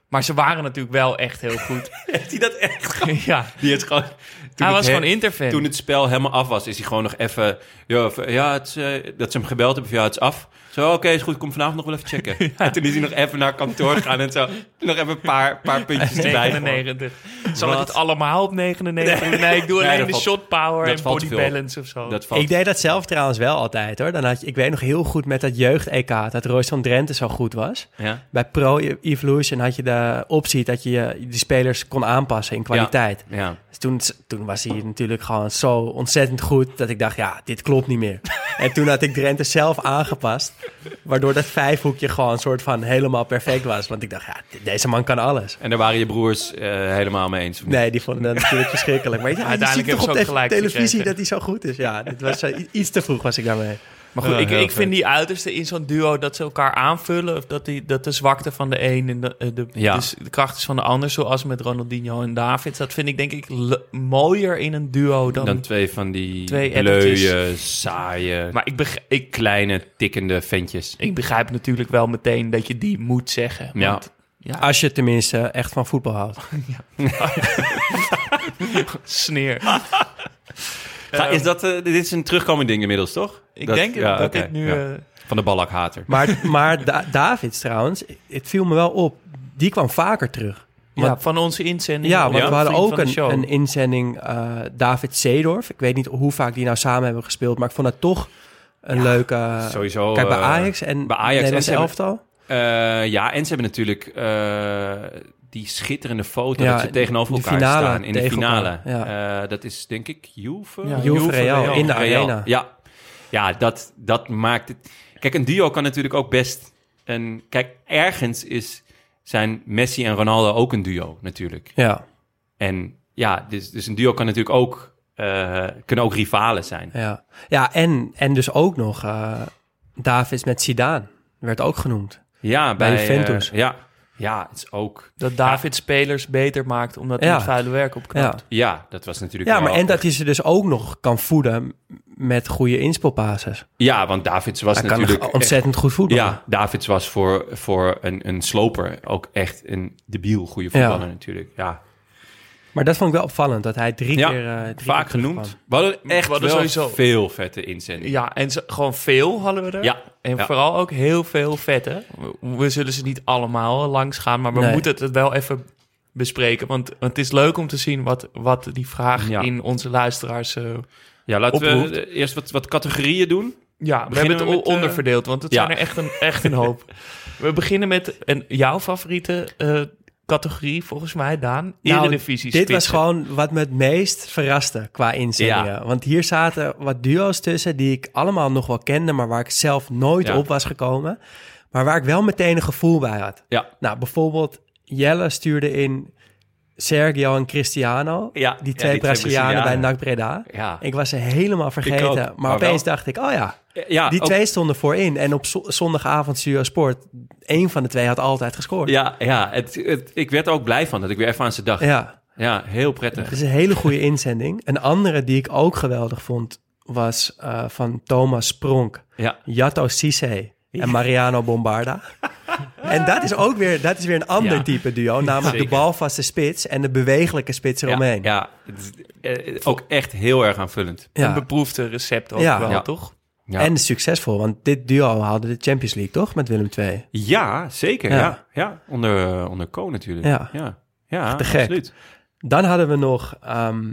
maar 0.10 0.24
ze 0.24 0.34
waren 0.34 0.64
natuurlijk 0.64 0.94
wel 0.94 1.18
echt 1.18 1.42
heel 1.42 1.58
goed. 1.58 1.90
Heeft 2.06 2.30
hij 2.30 2.40
dat 2.40 2.54
echt? 2.54 3.00
ja, 3.26 3.46
Die 3.60 3.70
heeft 3.70 3.84
gewoon... 3.84 4.04
Toen 4.04 4.66
hij 4.66 4.76
was 4.76 4.86
gewoon 4.86 5.04
Interfan. 5.04 5.50
Toen 5.50 5.64
het 5.64 5.76
spel 5.76 6.08
helemaal 6.08 6.32
af 6.32 6.48
was, 6.48 6.68
is 6.68 6.78
hij 6.78 6.88
gewoon 6.88 7.04
nog 7.04 7.16
even... 7.18 7.58
Ja, 7.88 8.12
ja 8.28 8.54
het 8.54 8.68
is, 8.68 8.76
eh, 8.76 9.14
dat 9.18 9.32
ze 9.32 9.38
hem 9.38 9.48
gebeld 9.48 9.76
hebben, 9.76 9.94
ja, 9.94 10.04
het 10.04 10.12
is 10.12 10.20
af. 10.20 10.48
Zo, 10.78 10.94
oké, 10.94 11.10
is 11.10 11.22
goed, 11.22 11.38
kom 11.38 11.52
vanavond 11.52 11.76
nog 11.76 11.86
wel 11.86 11.94
even 11.96 12.08
checken. 12.08 12.36
En 12.58 12.72
toen 12.72 12.84
is 12.84 12.92
hij 12.92 13.00
nog 13.02 13.12
even 13.12 13.40
naar 13.40 13.54
kantoor 13.56 13.96
gegaan 13.96 14.20
en 14.20 14.32
zo. 14.32 14.48
Nog 14.80 14.96
even 14.96 15.10
een 15.10 15.20
paar, 15.20 15.60
paar 15.64 15.86
puntjes 15.86 16.18
erbij. 16.18 16.60
99. 16.60 17.12
Zal 17.54 17.72
ik 17.74 17.78
het 17.80 17.94
allemaal 17.94 18.44
op 18.44 18.52
99? 18.52 19.40
Nee, 19.40 19.56
ik 19.58 19.68
doe 19.68 19.84
alleen 19.84 20.06
de 20.06 20.12
valt- 20.12 20.22
shot 20.24 20.48
power 20.48 20.88
en 20.88 20.98
body 21.04 21.28
balance 21.30 21.80
of 21.80 21.86
zo. 21.88 22.10
Dat 22.10 22.26
valt. 22.26 22.42
Ik 22.42 22.48
deed 22.48 22.66
dat 22.66 22.80
zelf 22.80 23.06
trouwens 23.06 23.38
wel 23.38 23.56
altijd 23.56 24.00
hoor. 24.00 24.12
Dan 24.12 24.24
had 24.24 24.42
je, 24.42 24.48
ik 24.48 24.56
weet 24.56 24.70
nog 24.70 24.80
heel 24.80 25.04
goed 25.04 25.26
met 25.26 25.42
dat 25.42 25.58
jeugd-EK 25.58 26.08
dat 26.32 26.46
Royce 26.46 26.70
van 26.70 26.82
Drenthe 26.82 27.14
zo 27.14 27.28
goed 27.28 27.54
was. 27.54 27.88
ja. 27.96 28.26
Bij 28.30 28.46
Pro 28.46 28.78
Evolution 29.02 29.60
had 29.60 29.76
je 29.76 29.84
de 29.84 30.24
optie 30.28 30.64
dat 30.64 30.84
je 30.84 30.90
je- 30.90 31.16
die 31.20 31.38
spelers 31.40 31.88
kon 31.88 32.06
aanpassen 32.06 32.56
in 32.56 32.64
kwaliteit. 32.64 33.24
ja. 33.30 33.56
Dus 33.70 33.78
toen, 33.78 34.00
toen 34.28 34.46
was 34.46 34.64
hij 34.64 34.82
natuurlijk 34.84 35.22
gewoon 35.22 35.52
zo 35.52 35.78
ontzettend 35.80 36.42
goed 36.42 36.78
dat 36.78 36.90
ik 36.90 37.00
dacht, 37.00 37.16
ja, 37.16 37.42
dit 37.44 37.62
klopt 37.62 37.88
niet 37.88 37.98
meer. 37.98 38.20
en 38.58 38.74
toen 38.74 38.88
had 38.88 39.02
ik 39.02 39.14
Drenthe 39.14 39.44
zelf 39.44 39.80
aangepast, 39.80 40.54
waardoor 41.02 41.34
dat 41.34 41.46
vijfhoekje 41.46 42.10
gewoon 42.10 42.32
een 42.32 42.38
soort 42.38 42.62
van 42.62 42.84
helemaal 42.84 43.24
perfect 43.24 43.64
was. 43.64 43.88
Want 43.88 44.04
ik 44.04 44.10
dacht, 44.10 44.26
ja, 44.26 44.36
deze 44.64 44.88
man 44.88 45.04
kan 45.04 45.20
alles. 45.20 45.58
En 45.60 45.70
daar 45.70 45.80
waren 45.80 46.00
je 46.00 46.06
broers 46.06 46.54
eh, 46.54 46.70
helemaal 46.94 47.30
mee 47.30 47.42
eens. 47.42 47.62
Nee, 47.66 47.92
die 47.92 48.02
vonden 48.02 48.24
dat 48.24 48.44
natuurlijk 48.44 48.70
verschrikkelijk. 48.70 49.22
Maar 49.22 49.32
ja, 49.32 49.38
je 49.38 49.44
Uiteindelijk 49.46 49.90
ziet 49.90 50.00
toch 50.00 50.10
op 50.30 50.48
televisie 50.48 50.80
gekregen. 50.80 51.06
dat 51.06 51.16
hij 51.16 51.26
zo 51.26 51.40
goed 51.40 51.66
is. 51.66 51.76
Ja, 51.76 52.04
dit 52.04 52.22
was 52.22 52.42
eh, 52.42 52.66
iets 52.72 52.90
te 52.90 53.02
vroeg 53.02 53.22
was 53.22 53.38
ik 53.38 53.46
daarmee. 53.46 53.78
Maar 54.12 54.24
goed, 54.24 54.34
Ja, 54.34 54.40
ik, 54.40 54.50
ik 54.50 54.72
vind 54.72 54.92
die 54.92 55.08
uiterste 55.08 55.54
in 55.54 55.66
zo'n 55.66 55.86
duo 55.86 56.18
dat 56.18 56.36
ze 56.36 56.44
elkaar 56.44 56.74
aanvullen. 56.74 57.38
Of 57.38 57.46
dat, 57.46 57.66
die, 57.66 57.86
dat 57.86 58.04
de 58.04 58.12
zwakte 58.12 58.52
van 58.52 58.70
de 58.70 58.82
een 58.92 59.10
en 59.10 59.22
de, 59.22 59.36
eh, 59.38 59.48
de, 59.54 59.68
Ja. 59.72 60.00
de 60.24 60.30
kracht 60.30 60.58
is 60.58 60.66
van 60.66 60.76
de 60.76 60.82
ander. 60.82 61.10
Zoals 61.10 61.44
met 61.44 61.62
Ronaldinho 61.62 62.22
en 62.22 62.34
David. 62.34 62.78
Dat 62.78 62.94
vind 62.94 63.08
ik 63.08 63.18
denk 63.18 63.32
ik 63.32 63.48
mooier 63.92 64.58
in 64.58 64.74
een 64.74 64.92
duo 64.92 65.32
dan... 65.32 65.46
Dan 65.46 65.62
twee 65.62 65.90
van 65.90 66.12
die 66.12 66.46
Twee 66.46 67.56
saaie, 67.58 68.50
maar 68.52 68.66
ik, 68.66 69.04
ik, 69.08 69.32
kleine, 69.32 69.84
tikkende 69.98 70.42
ventjes. 70.42 70.96
ik 70.98 71.16
begrijp 71.16 71.52
natuurlijk 71.52 71.90
wel 71.90 72.08
meteen 72.08 72.50
dat 72.50 72.68
je 72.68 72.78
die 72.78 73.00
moet 73.00 73.30
zeggen. 73.30 73.72
Ja. 73.74 73.92
Want, 73.92 74.12
ja. 74.38 74.58
Als 74.58 74.80
je 74.80 74.92
tenminste 74.92 75.38
echt 75.38 75.74
van 75.74 75.86
voetbal 75.86 76.14
houdt. 76.14 76.38
sneer. 79.04 79.82
Ga, 81.12 81.28
is 81.28 81.44
dat, 81.44 81.64
eh, 81.64 81.72
dit 81.84 81.88
is 81.96 82.12
een 82.12 82.24
terugkomend 82.24 82.68
ding 82.68 82.82
inmiddels, 82.82 83.12
toch? 83.14 83.42
Ik 83.54 83.68
Dat- 83.68 83.76
denk 83.76 83.96
ja, 83.96 84.18
dat 84.18 84.28
oké, 84.28 84.38
ik 84.40 84.52
nu... 84.52 84.68
ja. 84.68 84.76
eh, 84.76 84.92
Van 85.26 85.38
de 85.38 85.44
ballakhater. 85.44 86.04
Maar, 86.08 86.40
maar 86.44 86.86
Da- 86.86 87.06
Davids 87.12 87.60
trouwens, 87.60 88.04
het 88.30 88.48
viel 88.48 88.66
me 88.66 88.76
wel 88.76 88.90
op. 88.90 89.16
Die 89.56 89.70
kwam 89.70 89.90
vaker 89.90 90.30
terug. 90.30 90.66
ja, 90.94 91.18
van 91.20 91.38
onze 91.38 91.64
inzending. 91.64 92.14
Ja, 92.14 92.32
want 92.32 92.50
we 92.50 92.56
hadden 92.56 92.74
ook 92.76 92.98
een, 92.98 93.08
Show. 93.08 93.32
een 93.32 93.48
inzending 93.48 94.20
eh, 94.22 94.52
David 94.74 95.16
Seedorf. 95.16 95.70
Ik 95.70 95.80
weet 95.80 95.96
niet 95.96 96.06
hoe 96.06 96.32
vaak 96.32 96.54
die 96.54 96.64
nou 96.66 96.76
samen 96.78 97.04
hebben 97.04 97.24
gespeeld, 97.24 97.58
maar 97.58 97.68
ik 97.70 97.76
vond 97.76 97.88
het 97.88 98.02
toch 98.02 98.30
een 98.82 99.02
leuke... 99.02 99.60
Sowieso. 99.72 100.14
Kijk, 100.14 100.28
bij 100.28 100.38
Ajax 100.38 100.82
en 100.82 101.08
bij 101.08 101.18
Ajax 101.18 101.48
en 101.50 101.54
hebben- 101.54 101.74
elftal. 101.74 102.22
eh, 102.46 103.06
ja, 103.08 103.34
en 103.34 103.42
ze 103.46 103.48
hebben 103.54 103.66
natuurlijk 103.68 104.12
eh, 104.16 104.92
die 105.50 105.68
schitterende 105.68 106.24
foto 106.24 106.64
Ja, 106.64 106.72
dat 106.72 106.82
ze 106.82 106.90
tegenover 106.90 107.34
elkaar 107.36 107.54
finale 107.54 107.86
staan 107.86 108.04
in 108.04 108.14
de 108.14 108.30
finale. 108.32 108.80
Eh, 108.84 109.50
dat 109.50 109.64
is 109.64 109.88
denk 109.88 110.08
ik 110.08 110.26
Juve. 110.34 110.88
Ja, 110.88 110.96
Juve 110.98 111.10
Juve 111.24 111.30
Real, 111.32 111.62
Real. 111.64 111.76
in 111.76 111.88
de 111.88 111.94
Real. 111.94 112.24
arena. 112.24 112.42
Ja, 112.46 112.78
ja 113.30 113.54
dat, 113.54 113.94
dat 113.96 114.28
maakt 114.30 114.68
het... 114.68 114.92
Kijk, 115.20 115.34
een 115.34 115.46
duo 115.46 115.70
kan 115.70 115.84
natuurlijk 115.84 116.14
ook 116.14 116.30
best... 116.30 116.74
Een, 117.06 117.44
kijk, 117.50 117.76
ergens 117.86 118.44
is, 118.44 118.84
zijn 119.24 119.62
Messi 119.66 120.06
en 120.06 120.14
Ronaldo 120.16 120.52
ook 120.54 120.74
een 120.74 120.84
duo 120.84 121.18
natuurlijk. 121.22 121.72
Ja, 121.76 122.06
En 122.58 122.96
ja, 123.14 123.46
dus, 123.50 123.72
dus 123.72 123.88
een 123.88 123.96
duo 123.96 124.14
kan 124.14 124.26
natuurlijk 124.26 124.56
ook... 124.56 124.96
eh, 125.16 125.68
kunnen 125.86 126.06
ook 126.06 126.14
rivalen 126.16 126.64
zijn. 126.64 126.90
ja. 126.94 127.24
ja 127.48 127.74
en, 127.74 128.12
en 128.16 128.34
dus 128.34 128.52
ook 128.52 128.76
nog 128.76 129.04
eh 129.04 129.42
Davids 129.96 130.44
met 130.44 130.62
Zidane. 130.62 131.06
Werd 131.40 131.62
ook 131.62 131.76
genoemd. 131.76 132.22
Ja, 132.40 132.76
Bij 132.76 132.94
bij, 132.94 133.08
Juventus. 133.08 133.50
ja, 133.54 133.76
ja, 134.18 134.48
het 134.50 134.58
is 134.58 134.72
ook... 134.72 135.12
Dat 135.16 135.38
David 135.38 135.76
spelers 135.76 136.28
beter 136.28 136.66
maakt 136.66 136.98
omdat 136.98 137.20
hij 137.20 137.30
Ja. 137.30 137.36
het 137.36 137.44
vuile 137.44 137.70
werk 137.70 137.96
opknapt. 137.96 138.46
Ja, 138.48 138.68
Ja, 138.68 138.86
dat 138.90 139.06
was 139.06 139.20
natuurlijk 139.20 139.52
ja 139.52 139.60
maar 139.60 139.72
en 139.72 139.86
dat 139.86 140.02
hij 140.02 140.12
ze 140.12 140.24
dus 140.24 140.44
ook 140.44 140.64
nog 140.66 140.98
kan 141.00 141.20
voeden 141.20 141.74
met 142.06 142.48
goede 142.48 142.80
inspelpases. 142.80 143.66
Ja, 143.78 144.08
want 144.08 144.24
Davids 144.24 144.62
was 144.62 144.80
Hij 144.80 144.90
kan 144.90 145.00
natuurlijk... 145.00 145.34
ontzettend 145.34 145.76
goed 145.76 145.94
voetballen. 145.94 146.24
ja, 146.24 146.44
Davids 146.46 146.86
was 146.88 147.10
voor, 147.10 147.46
voor 147.52 147.98
een, 148.02 148.28
een 148.28 148.42
sloper 148.42 149.00
ook 149.04 149.28
echt 149.32 149.62
een 149.66 149.96
debiel 150.06 150.46
goede 150.46 150.70
voetballer 150.70 151.08
natuurlijk. 151.08 151.50
Ja, 151.56 151.82
Maar 152.78 152.86
dat 152.86 152.98
vond 152.98 153.10
ik 153.10 153.16
wel 153.16 153.26
opvallend, 153.26 153.64
dat 153.64 153.76
hij 153.76 153.92
drie 153.94 154.18
Ja, 154.18 154.30
keer... 154.30 154.48
eh, 154.48 154.62
drie 154.64 154.86
vaak 154.86 155.02
keer 155.10 155.20
genoemd. 155.20 155.58
We 155.68 155.76
hadden 155.76 155.94
echt 156.08 156.26
We 156.26 156.32
hadden 156.32 156.50
wel 156.50 156.58
sowieso- 156.58 156.88
veel 156.88 157.30
vette 157.30 157.64
inzendingen. 157.64 158.12
Ja, 158.12 158.34
en 158.34 158.50
gewoon 158.68 158.94
veel 158.94 159.42
hadden 159.42 159.64
we 159.64 159.78
er. 159.78 159.84
Ja, 159.84 160.02
En 160.22 160.36
ja. 160.36 160.46
vooral 160.46 160.76
ook 160.78 160.92
heel 160.92 161.24
veel 161.24 161.58
vette. 161.58 162.04
We, 162.42 162.56
we 162.58 162.70
zullen 162.70 162.94
ze 162.94 163.04
niet 163.04 163.22
allemaal 163.24 163.88
langs 163.90 164.18
gaan, 164.18 164.42
maar 164.42 164.54
we 164.54 164.60
Nee. 164.60 164.72
moeten 164.72 164.96
het 164.98 165.12
wel 165.12 165.34
even 165.34 165.66
bespreken. 166.12 166.68
Want, 166.68 166.90
want 167.00 167.18
het 167.18 167.26
is 167.26 167.32
leuk 167.32 167.58
om 167.58 167.68
te 167.68 167.78
zien 167.78 168.04
wat, 168.04 168.28
wat 168.34 168.70
die 168.74 168.88
vraag 168.88 169.30
Ja. 169.30 169.42
in 169.42 169.62
onze 169.62 169.90
luisteraars... 169.90 170.56
eh, 170.56 170.64
Ja, 171.26 171.40
laten 171.40 171.56
Oproept. 171.68 171.90
we 171.90 172.10
eerst 172.12 172.34
wat, 172.34 172.52
wat 172.52 172.68
categorieën 172.68 173.28
doen. 173.28 173.56
ja, 173.78 174.04
we 174.04 174.10
Beginnen 174.10 174.38
hebben 174.38 174.56
het 174.56 174.66
met, 174.66 174.68
eh, 174.68 174.74
onderverdeeld, 174.74 175.26
want 175.26 175.44
het 175.44 175.54
ja. 175.54 175.66
zijn 175.66 175.78
er 175.78 175.82
echt 175.84 175.98
een, 175.98 176.10
echt 176.20 176.44
een 176.44 176.54
hoop. 176.54 176.84
We 177.40 177.54
beginnen 177.54 177.88
met 177.88 178.16
een, 178.26 178.46
jouw 178.48 178.80
favoriete 178.80 179.48
eh, 179.58 179.82
categorie, 180.28 180.84
volgens 180.84 181.14
mij, 181.14 181.40
Daan. 181.40 181.74
Nou, 181.96 182.10
Dit 182.52 182.70
was 182.70 182.88
gewoon 182.88 183.36
wat 183.36 183.52
me 183.52 183.60
het 183.60 183.72
meest 183.72 184.30
verraste 184.30 184.90
qua 184.92 185.12
inzendingen. 185.12 185.66
Ja. 185.66 185.86
Want 185.86 186.04
hier 186.04 186.24
zaten 186.24 186.74
wat 186.78 187.04
duo's 187.04 187.40
tussen 187.40 187.76
die 187.76 187.92
ik 187.92 188.10
allemaal 188.12 188.52
nog 188.52 188.68
wel 188.68 188.78
kende, 188.78 189.12
maar 189.12 189.28
waar 189.28 189.40
ik 189.40 189.50
zelf 189.50 189.90
nooit 189.90 190.28
Ja. 190.28 190.38
op 190.38 190.48
was 190.48 190.64
gekomen. 190.66 191.20
Maar 191.72 191.86
waar 191.86 191.98
ik 191.98 192.04
wel 192.04 192.24
meteen 192.24 192.56
een 192.56 192.62
gevoel 192.62 193.00
bij 193.00 193.20
had. 193.20 193.44
Ja, 193.50 193.68
Nou, 193.80 193.98
bijvoorbeeld 193.98 194.60
Jelle 194.84 195.30
stuurde 195.30 195.72
in 195.72 196.14
Sergio 196.80 197.36
en 197.36 197.46
Cristiano. 197.46 198.12
Ja, 198.12 198.30
die 198.34 198.40
ja, 198.44 198.54
twee 198.54 198.64
die 198.64 198.74
twee 198.76 199.00
Brazilianen 199.00 199.64
bij. 199.64 199.76
NAC 199.76 199.98
Breda. 199.98 200.44
ja. 200.52 200.78
Ik 200.82 200.94
was 200.94 201.10
ze 201.10 201.16
helemaal 201.16 201.72
vergeten. 201.72 202.10
ook, 202.10 202.16
maar, 202.16 202.34
maar 202.36 202.54
opeens 202.56 202.84
wel. 202.84 202.96
dacht 202.96 203.08
ik, 203.08 203.18
oh 203.18 203.32
ja, 203.32 203.56
ja 203.88 204.10
die 204.10 204.22
ook- 204.22 204.28
twee 204.28 204.46
stonden 204.46 204.76
voorin. 204.76 205.18
En 205.18 205.34
op 205.34 205.46
zo- 205.46 205.64
zondagavond 205.68 206.38
Studio 206.38 206.64
Sport, 206.64 206.98
één 207.40 207.70
van 207.70 207.84
de 207.84 207.90
twee 207.90 208.08
had 208.08 208.20
altijd 208.20 208.56
gescoord. 208.56 208.90
Ja, 208.90 209.16
ja 209.20 209.50
het, 209.52 209.76
het, 209.86 210.12
ik 210.14 210.32
werd 210.32 210.48
er 210.48 210.54
ook 210.54 210.64
blij 210.64 210.88
van 210.88 211.02
dat 211.02 211.10
ik 211.10 211.18
weer 211.18 211.28
even 211.28 211.46
aan 211.46 211.52
ze 211.52 211.64
dacht. 211.64 211.84
Ja, 211.84 212.22
ja. 212.36 212.64
heel 212.66 212.92
prettig. 212.92 213.24
Het 213.24 213.32
is 213.34 213.42
een 213.42 213.48
hele 213.48 213.76
goede 213.76 214.00
inzending. 214.00 214.62
Een 214.66 214.80
andere 214.80 215.24
die 215.24 215.38
ik 215.38 215.48
ook 215.52 215.76
geweldig 215.76 216.22
vond, 216.22 216.62
was 216.84 217.36
eh, 217.36 217.64
van 217.68 218.02
Thomas 218.04 218.48
Spronk, 218.48 219.04
Ja, 219.16 219.38
Jatto 219.44 219.88
Cisse 219.88 220.52
en 220.72 220.90
Mariano 220.90 221.44
Bombarda. 221.44 222.02
en 222.82 223.06
dat 223.06 223.24
is 223.24 223.34
ook 223.34 223.58
weer, 223.58 223.82
dat 223.82 223.98
is 223.98 224.06
weer 224.06 224.16
een 224.16 224.28
ander 224.28 224.54
Ja. 224.54 224.62
type 224.62 224.94
duo, 224.94 225.22
namelijk 225.22 225.58
de 225.58 225.68
balvaste 225.68 226.22
spits 226.22 226.68
en 226.68 226.82
de 226.82 226.90
bewegelijke 226.90 227.52
spits 227.52 227.82
eromheen. 227.82 228.24
ja 228.24 228.50
het 228.66 228.80
is 228.80 228.92
eh, 229.62 229.62
ook 229.64 229.84
echt 229.88 230.12
heel 230.12 230.46
erg 230.46 230.58
aanvullend. 230.58 231.10
Een 231.14 231.34
beproefde 231.34 231.86
recept 231.88 232.34
ook 232.34 232.40
Ja. 232.42 232.60
wel, 232.60 232.70
Ja. 232.70 232.82
toch? 232.82 233.16
Ja. 233.46 233.60
En 233.60 233.78
succesvol, 233.78 234.38
want 234.38 234.56
dit 234.64 234.88
duo 234.88 235.22
haalde 235.22 235.48
de 235.48 235.56
Champions 235.60 235.94
League, 235.94 236.14
toch? 236.14 236.36
Met 236.36 236.48
Willem 236.48 236.70
II. 236.78 237.06
Ja, 237.12 237.70
zeker. 237.70 238.10
Ja. 238.12 238.18
Ja, 238.18 238.46
ja. 238.54 238.82
Onder, 238.88 239.28
eh, 239.42 239.50
onder 239.50 239.70
Co 239.70 239.90
natuurlijk. 239.90 240.26
Ja. 240.26 240.50
ja. 240.54 240.78
ja 241.08 241.36
te 241.36 241.44
gek. 241.44 241.60
absoluut. 241.62 241.94
Dan 242.38 242.64
hadden 242.64 242.88
we 242.90 242.96
nog 242.96 243.36
ehm, 243.42 243.86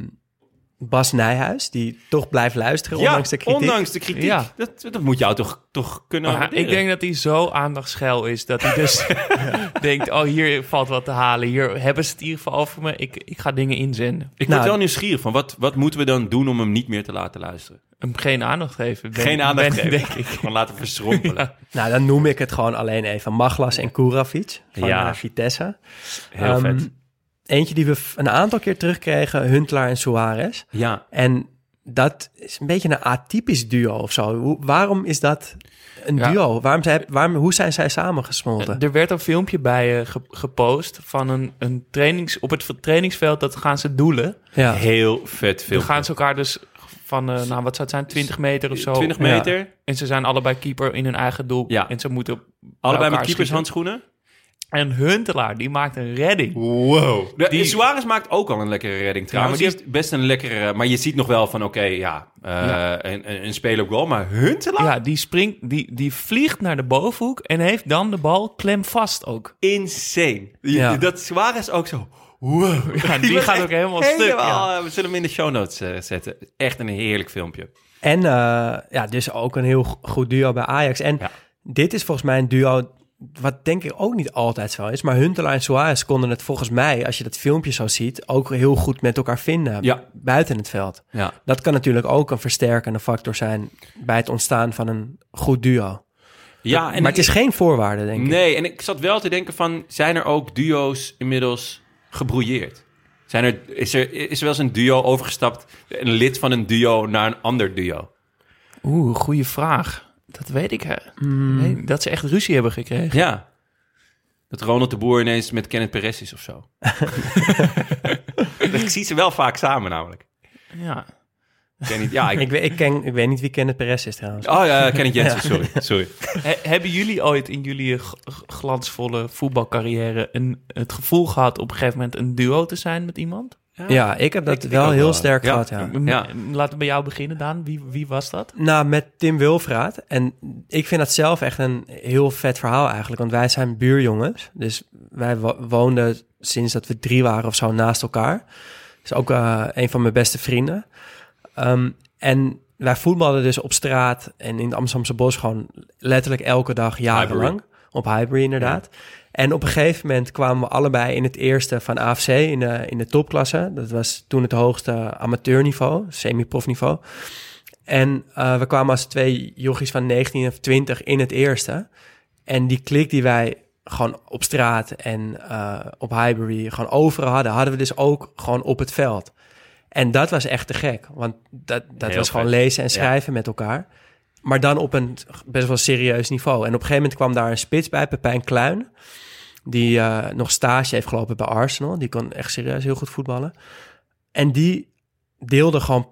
Bas 0.79 1.13
Nijhuis, 1.13 1.71
die 1.71 1.99
toch 2.09 2.29
blijft 2.29 2.55
luisteren, 2.55 2.99
Ja, 2.99 3.05
ondanks 3.07 3.29
de 3.29 3.37
kritiek. 3.37 3.61
ondanks 3.61 3.91
de 3.91 3.99
kritiek. 3.99 4.23
Ja. 4.23 4.53
Dat, 4.57 4.87
dat 4.91 5.01
moet 5.03 5.19
jou 5.19 5.35
toch, 5.35 5.61
toch 5.71 6.05
kunnen 6.09 6.33
Maar 6.33 6.53
ik 6.55 6.69
denk 6.69 6.89
dat 6.89 7.01
hij 7.01 7.15
zo 7.15 7.49
aandachtsgeil 7.51 8.25
is 8.27 8.47
dat 8.47 8.63
hij 8.63 8.75
dus 8.75 9.07
denkt: 9.81 10.11
oh, 10.11 10.23
hier 10.23 10.65
valt 10.65 10.89
wat 10.89 11.05
te 11.05 11.11
halen. 11.11 11.49
Hier 11.49 11.81
hebben 11.81 12.05
ze 12.05 12.11
het 12.11 12.21
in 12.21 12.27
ieder 12.27 12.43
geval 12.43 12.59
over 12.61 12.83
me. 12.83 12.97
Ik, 12.97 13.17
ik 13.25 13.39
ga 13.39 13.53
dingen 13.53 13.77
inzenden. 13.77 14.31
Ik 14.37 14.47
Nou, 14.47 14.59
word 14.59 14.69
wel 14.71 14.79
nieuwsgierig 14.79 15.21
van 15.21 15.33
wat, 15.33 15.57
wat 15.59 15.75
moeten 15.75 15.99
we 16.01 16.07
dan 16.07 16.29
doen 16.29 16.49
om 16.49 16.59
hem 16.59 16.73
niet 16.73 16.89
meer 16.89 17.05
te 17.05 17.13
laten 17.13 17.41
luisteren? 17.41 17.81
Hem 17.99 18.17
geen 18.17 18.43
aandacht 18.43 18.75
geven. 18.75 19.11
ben- 19.11 19.23
Geen 19.23 19.43
aandacht 19.43 19.69
ben- 19.69 19.77
geven. 19.79 19.91
Denk 19.91 20.09
ik. 20.09 20.27
Gewoon 20.39 20.53
laten 20.53 20.75
verschrompelen. 20.77 21.37
Ja. 21.37 21.55
Nou, 21.73 21.91
dan 21.91 22.05
noem 22.05 22.27
ik 22.27 22.39
het 22.39 22.53
gewoon 22.53 22.75
alleen 22.75 23.05
even. 23.05 23.33
Maglas 23.33 23.77
en 23.77 23.91
Kurafic 23.91 24.61
van 24.73 24.89
Ja. 24.89 25.09
eh, 25.09 25.15
Vitesse. 25.15 25.77
Heel 26.31 26.47
Ehm, 26.53 26.61
vet. 26.61 26.91
Eentje 27.47 27.75
die 27.75 27.87
we 27.87 27.97
een 28.17 28.29
aantal 28.31 28.59
keer 28.59 28.77
terugkregen, 28.79 29.43
Huntelaar 29.49 29.89
en 29.89 29.97
Suarez. 29.97 30.65
Ja, 30.71 31.07
En 31.11 31.47
dat 31.83 32.31
is 32.35 32.59
een 32.61 32.67
beetje 32.67 32.89
een 32.91 33.03
atypisch 33.03 33.69
duo 33.69 33.95
of 33.97 34.13
zo. 34.13 34.37
Hoe, 34.37 34.57
waarom 34.61 35.05
is 35.05 35.21
dat 35.21 35.57
een 36.05 36.17
Ja. 36.17 36.31
duo? 36.31 36.61
Waarom 36.61 36.83
zij, 36.83 37.05
waarom, 37.09 37.35
hoe 37.35 37.55
zijn 37.55 37.73
zij 37.73 37.89
samengesmolten? 37.89 38.79
Er 38.81 38.93
werd 38.93 39.11
een 39.11 39.19
filmpje 39.19 39.59
bij 39.59 40.01
eh, 40.01 40.07
ge- 40.07 40.21
gepost 40.29 40.99
van 41.03 41.29
een, 41.29 41.53
een 41.59 41.85
trainings, 41.91 42.39
op 42.39 42.51
het 42.51 42.67
trainingsveld. 42.81 43.41
Dat 43.41 43.57
gaan 43.57 43.79
ze 43.79 43.95
doelen. 43.95 44.37
Ja. 44.53 44.73
heel 44.73 45.21
vet 45.25 45.59
Dan 45.59 45.67
film. 45.67 45.83
gaan 45.83 46.05
ze 46.05 46.09
elkaar 46.11 46.35
dus 46.35 46.59
van, 47.05 47.31
eh, 47.31 47.35
nou 47.43 47.63
wat 47.63 47.77
zou 47.77 47.89
het 47.89 47.91
zijn, 47.91 48.07
20 48.07 48.39
meter 48.39 48.71
of 48.71 48.79
zo. 48.79 48.93
20 48.93 49.19
meter. 49.19 49.69
En 49.85 49.97
ze 49.97 50.07
zijn 50.07 50.25
allebei 50.25 50.59
keeper 50.59 50.95
in 50.95 51.05
hun 51.05 51.15
eigen 51.15 51.47
doel. 51.47 51.65
Ja. 51.69 51.89
En 51.89 52.01
ze 52.01 52.09
moeten 52.09 52.41
Allebei 52.81 53.11
met 53.11 53.21
keepershandschoenen. 53.21 54.03
En 54.75 54.93
Huntelaar, 54.93 55.57
die 55.57 55.71
maakt 55.71 55.97
een 55.97 56.15
redding. 56.15 56.53
Wow. 56.55 57.27
De, 57.37 57.47
Die- 57.51 57.65
Suarez 57.65 58.05
maakt 58.05 58.31
ook 58.31 58.51
al 58.51 58.61
een 58.61 58.69
lekkere 58.69 58.97
redding 58.99 59.27
trouwens. 59.29 59.61
maar 59.61 59.69
die 59.69 59.77
heeft 59.79 59.91
best 59.91 60.13
een 60.13 60.27
lekkere... 60.27 60.73
Maar 60.75 60.87
je 60.87 60.97
ziet 60.97 61.15
nog 61.15 61.27
wel 61.27 61.47
van, 61.47 61.63
oké, 61.65 61.83
ja, 61.83 62.29
eh, 62.43 62.51
Ja. 62.53 63.05
Een, 63.05 63.31
een, 63.33 63.45
een 63.45 63.55
speler 63.55 63.85
op 63.85 63.91
goal. 63.91 64.07
Maar 64.07 64.29
Huntelaar? 64.29 64.85
Ja, 64.85 64.99
die 64.99 65.17
springt, 65.17 65.57
die, 65.71 65.95
die 65.95 66.15
vliegt 66.15 66.61
naar 66.61 66.77
de 66.77 66.85
bovenhoek 66.85 67.41
en 67.41 67.61
heeft 67.61 67.89
dan 67.89 68.11
de 68.11 68.17
bal 68.19 68.49
klem 68.55 68.85
vast 68.85 69.27
ook. 69.27 69.57
Insane. 69.59 70.49
Ja. 70.61 70.97
Dat 70.97 71.21
Suarez 71.21 71.69
ook 71.69 71.87
zo... 71.87 72.09
Wow. 72.39 72.97
Ja, 73.07 73.19
die 73.19 73.39
gaat 73.49 73.63
ook 73.63 73.69
helemaal 73.71 74.03
stuk. 74.03 74.19
Ja. 74.19 74.25
Helemaal, 74.25 74.83
We 74.83 74.91
zullen 74.91 75.11
hem 75.11 75.17
in 75.19 75.23
de 75.27 75.29
show 75.35 75.51
notes 75.51 75.81
eh, 75.81 76.01
zetten. 76.01 76.37
Echt 76.57 76.79
een 76.79 76.89
heerlijk 76.89 77.31
filmpje. 77.31 77.71
En 78.01 78.19
eh, 78.25 78.77
ja, 78.91 79.07
dus 79.09 79.33
ook 79.33 79.57
een 79.57 79.65
heel 79.65 79.83
go- 79.85 79.99
goed 80.03 80.31
duo 80.31 80.53
bij 80.53 80.65
Ajax. 80.65 81.01
En 81.01 81.17
Ja. 81.21 81.31
dit 81.63 81.93
is 81.95 82.03
volgens 82.05 82.27
mij 82.27 82.39
een 82.39 82.49
duo 82.49 82.91
wat 83.41 83.65
denk 83.65 83.85
ik 83.85 83.93
ook 83.97 84.15
niet 84.15 84.33
altijd 84.33 84.73
zo 84.73 84.87
is. 84.87 85.03
Maar 85.03 85.17
Huntelaar 85.17 85.53
en 85.53 85.63
Suarez 85.63 86.03
konden 86.03 86.31
het 86.31 86.43
volgens 86.43 86.71
mij, 86.71 87.07
als 87.07 87.19
je 87.19 87.25
dat 87.25 87.37
filmpje 87.39 87.73
zo 87.73 87.87
ziet, 87.87 88.27
ook 88.27 88.51
heel 88.51 88.75
goed 88.77 89.03
met 89.03 89.17
elkaar 89.17 89.39
vinden 89.39 89.83
Ja. 89.83 90.05
buiten 90.13 90.57
het 90.57 90.69
veld. 90.69 91.03
Ja. 91.11 91.33
Dat 91.45 91.61
kan 91.61 91.73
natuurlijk 91.73 92.07
ook 92.07 92.31
een 92.31 92.39
versterkende 92.39 93.01
factor 93.01 93.35
zijn 93.35 93.71
bij 93.95 94.17
het 94.17 94.29
ontstaan 94.29 94.73
van 94.73 94.89
een 94.89 95.19
goed 95.31 95.63
duo. 95.63 96.05
Ja, 96.63 96.93
en 96.93 97.03
maar 97.03 97.11
het 97.11 97.21
is 97.21 97.29
geen 97.29 97.53
voorwaarde, 97.53 98.05
denk 98.05 98.23
ik. 98.23 98.29
Nee, 98.29 98.57
en 98.57 98.65
ik 98.65 98.81
zat 98.83 99.01
wel 99.01 99.21
te 99.21 99.29
denken 99.29 99.55
van... 99.55 99.85
zijn 99.89 100.17
er 100.17 100.25
ook 100.25 100.55
duo's 100.55 101.15
inmiddels 101.19 101.83
gebrouilleerd? 102.11 102.85
Zijn 103.27 103.45
er, 103.45 103.59
is, 103.69 103.95
er, 103.95 104.13
is 104.13 104.39
er 104.39 104.45
wel 104.47 104.49
eens 104.49 104.59
een 104.59 104.73
duo 104.73 105.03
overgestapt... 105.03 105.65
een 105.89 106.11
lid 106.11 106.39
van 106.39 106.53
een 106.53 106.67
duo 106.67 107.07
naar 107.07 107.27
een 107.27 107.41
ander 107.43 107.75
duo? 107.75 108.11
Oeh, 108.83 109.15
goede 109.17 109.45
vraag. 109.45 110.04
Dat 110.39 110.49
weet 110.49 110.73
ik. 110.73 110.83
Hè. 110.83 110.95
Hmm. 111.15 111.57
Nee, 111.61 111.85
dat 111.85 112.03
ze 112.03 112.11
echt 112.11 112.25
ruzie 112.25 112.55
hebben 112.55 112.73
gekregen. 112.73 113.19
Ja. 113.19 113.49
Dat 114.49 114.61
Ronald 114.63 114.91
de 114.91 114.97
Boer 114.97 115.21
ineens 115.21 115.51
met 115.51 115.67
Kenneth 115.67 115.91
Perez 115.91 116.21
is 116.21 116.33
of 116.33 116.41
zo. 116.41 116.69
ik 118.59 118.89
zie 118.89 119.05
ze 119.05 119.15
wel 119.15 119.31
vaak 119.31 119.57
samen 119.57 119.91
namelijk. 119.91 120.27
Ja. 120.77 121.07
Ik 121.79 121.87
weet 121.87 121.99
niet, 121.99 122.11
ja, 122.11 122.31
ik, 122.31 122.41
Ik, 122.41 122.49
weet- 122.51 122.65
ik, 122.65 122.77
ken, 122.77 123.05
ik 123.05 123.13
weet 123.13 123.29
niet 123.29 123.41
wie 123.41 123.51
Kenneth 123.51 123.77
Perez 123.77 124.07
is 124.07 124.17
trouwens. 124.17 124.47
Oh 124.47 124.67
ja, 124.67 124.91
Kenneth 124.91 125.15
Jensen, 125.15 125.41
sorry. 125.41 125.69
sorry. 125.75 126.09
He- 126.21 126.69
hebben 126.71 126.91
jullie 126.91 127.25
ooit 127.25 127.49
in 127.49 127.61
jullie 127.63 127.99
glansvolle 128.47 129.29
voetbalcarrière 129.29 130.29
een, 130.33 130.65
het 130.67 130.93
gevoel 130.93 131.27
gehad 131.27 131.59
op 131.59 131.71
een 131.71 131.77
gegeven 131.77 131.99
moment 131.99 132.17
een 132.17 132.35
duo 132.35 132.67
te 132.67 132.77
zijn 132.77 133.05
met 133.05 133.19
iemand? 133.19 133.59
Ja, 133.89 134.17
ik 134.17 134.33
heb 134.33 134.45
dat 134.45 134.65
Ik- 134.65 134.71
wel 134.71 134.91
heel 134.91 135.03
wel. 135.03 135.13
sterk 135.13 135.45
Ja. 135.45 135.51
gehad, 135.51 135.69
ja. 135.69 135.89
Ja. 136.05 136.27
Laten 136.53 136.73
we 136.73 136.77
bij 136.79 136.87
jou 136.87 137.05
beginnen, 137.05 137.39
Daan. 137.39 137.65
Wie, 137.65 137.83
wie 137.91 138.07
was 138.07 138.31
dat? 138.31 138.53
Nou, 138.57 138.85
met 138.87 139.07
Tim 139.19 139.39
Wilfraat. 139.39 139.97
En 140.09 140.35
ik 140.69 140.87
vind 140.87 141.01
dat 141.01 141.13
zelf 141.13 141.41
echt 141.41 141.59
een 141.59 141.85
heel 141.87 142.31
vet 142.31 142.59
verhaal 142.59 142.89
eigenlijk. 142.89 143.19
Want 143.21 143.31
wij 143.33 143.49
zijn 143.49 143.77
buurjongens. 143.77 144.51
Dus 144.53 144.83
wij 145.11 145.37
wo- 145.39 145.57
woonden 145.69 146.17
sinds 146.41 146.73
dat 146.73 146.87
we 146.87 146.99
drie 146.99 147.23
waren 147.23 147.45
of 147.47 147.55
zo 147.55 147.73
naast 147.73 148.03
elkaar. 148.03 148.45
is 149.05 149.13
ook 149.15 149.31
eh, 149.31 149.65
een 149.73 149.89
van 149.89 150.01
mijn 150.03 150.13
beste 150.15 150.39
vrienden. 150.39 150.87
Ehm, 151.55 151.91
en 152.19 152.59
wij 152.77 152.97
voetbalden 152.97 153.43
dus 153.43 153.59
op 153.61 153.73
straat 153.73 154.33
en 154.37 154.59
in 154.59 154.65
het 154.65 154.75
Amsterdamse 154.75 155.15
bos 155.15 155.37
gewoon 155.37 155.67
letterlijk 155.99 156.43
elke 156.43 156.75
dag 156.75 156.99
jarenlang. 156.99 157.63
Op 157.91 158.05
Highbury 158.05 158.43
inderdaad. 158.43 158.89
En 159.35 159.53
op 159.53 159.63
een 159.63 159.69
gegeven 159.69 160.07
moment 160.07 160.31
kwamen 160.31 160.63
we 160.69 160.75
allebei 160.75 161.15
in 161.15 161.23
het 161.23 161.37
eerste 161.37 161.81
van 161.81 161.99
AFC 161.99 162.29
in 162.29 162.61
de, 162.61 162.85
in 162.87 162.99
de 162.99 163.07
topklasse. 163.07 163.71
Dat 163.75 163.91
was 163.91 164.25
toen 164.29 164.43
het 164.43 164.53
hoogste 164.53 165.17
amateurniveau, 165.19 166.05
semi-profniveau. 166.09 166.99
En 167.85 168.25
eh, 168.35 168.59
we 168.59 168.67
kwamen 168.67 168.91
als 168.91 169.05
twee 169.05 169.53
jochies 169.55 169.91
van 169.91 170.07
19 170.07 170.47
of 170.47 170.59
20 170.59 171.03
in 171.03 171.19
het 171.19 171.33
eerste. 171.33 171.89
En 172.45 172.67
die 172.67 172.81
klik 172.81 173.11
die 173.11 173.23
wij 173.23 173.57
gewoon 173.85 174.21
op 174.29 174.43
straat 174.43 174.91
en 174.91 175.49
eh, 175.49 175.87
op 175.99 176.11
Highbury 176.11 176.71
gewoon 176.71 176.91
overal 176.91 177.33
hadden, 177.33 177.53
hadden 177.53 177.73
we 177.73 177.79
dus 177.79 177.97
ook 177.97 178.33
gewoon 178.37 178.63
op 178.63 178.79
het 178.79 178.93
veld. 178.93 179.33
En 179.89 180.11
dat 180.11 180.31
was 180.31 180.45
echt 180.45 180.67
te 180.67 180.75
gek, 180.75 181.07
want 181.13 181.35
dat, 181.51 181.83
dat 181.95 182.09
Heel 182.09 182.19
was 182.19 182.31
gewoon 182.31 182.49
lezen 182.49 182.83
en 182.83 182.89
Ja. 182.89 182.95
schrijven 182.95 183.33
met 183.33 183.47
elkaar. 183.47 183.87
Maar 184.45 184.61
dan 184.61 184.77
op 184.77 184.95
een 184.95 185.19
best 185.47 185.67
wel 185.67 185.77
serieus 185.77 186.31
niveau. 186.31 186.57
En 186.57 186.75
op 186.75 186.81
een 186.81 186.87
gegeven 186.87 186.97
moment 186.97 187.15
kwam 187.15 187.33
daar 187.33 187.51
een 187.51 187.59
spits 187.59 187.89
bij, 187.89 188.09
Pepijn 188.09 188.45
Kluin. 188.45 188.89
Die 189.65 190.01
eh, 190.01 190.35
nog 190.35 190.51
stage 190.51 190.95
heeft 190.95 191.07
gelopen 191.07 191.37
bij 191.37 191.47
Arsenal. 191.47 191.99
Die 191.99 192.09
kon 192.09 192.33
echt 192.33 192.53
serieus 192.53 192.85
heel 192.85 192.95
goed 192.95 193.11
voetballen. 193.11 193.53
En 194.33 194.53
die 194.53 194.89
deelde 195.39 195.81
gewoon 195.81 196.09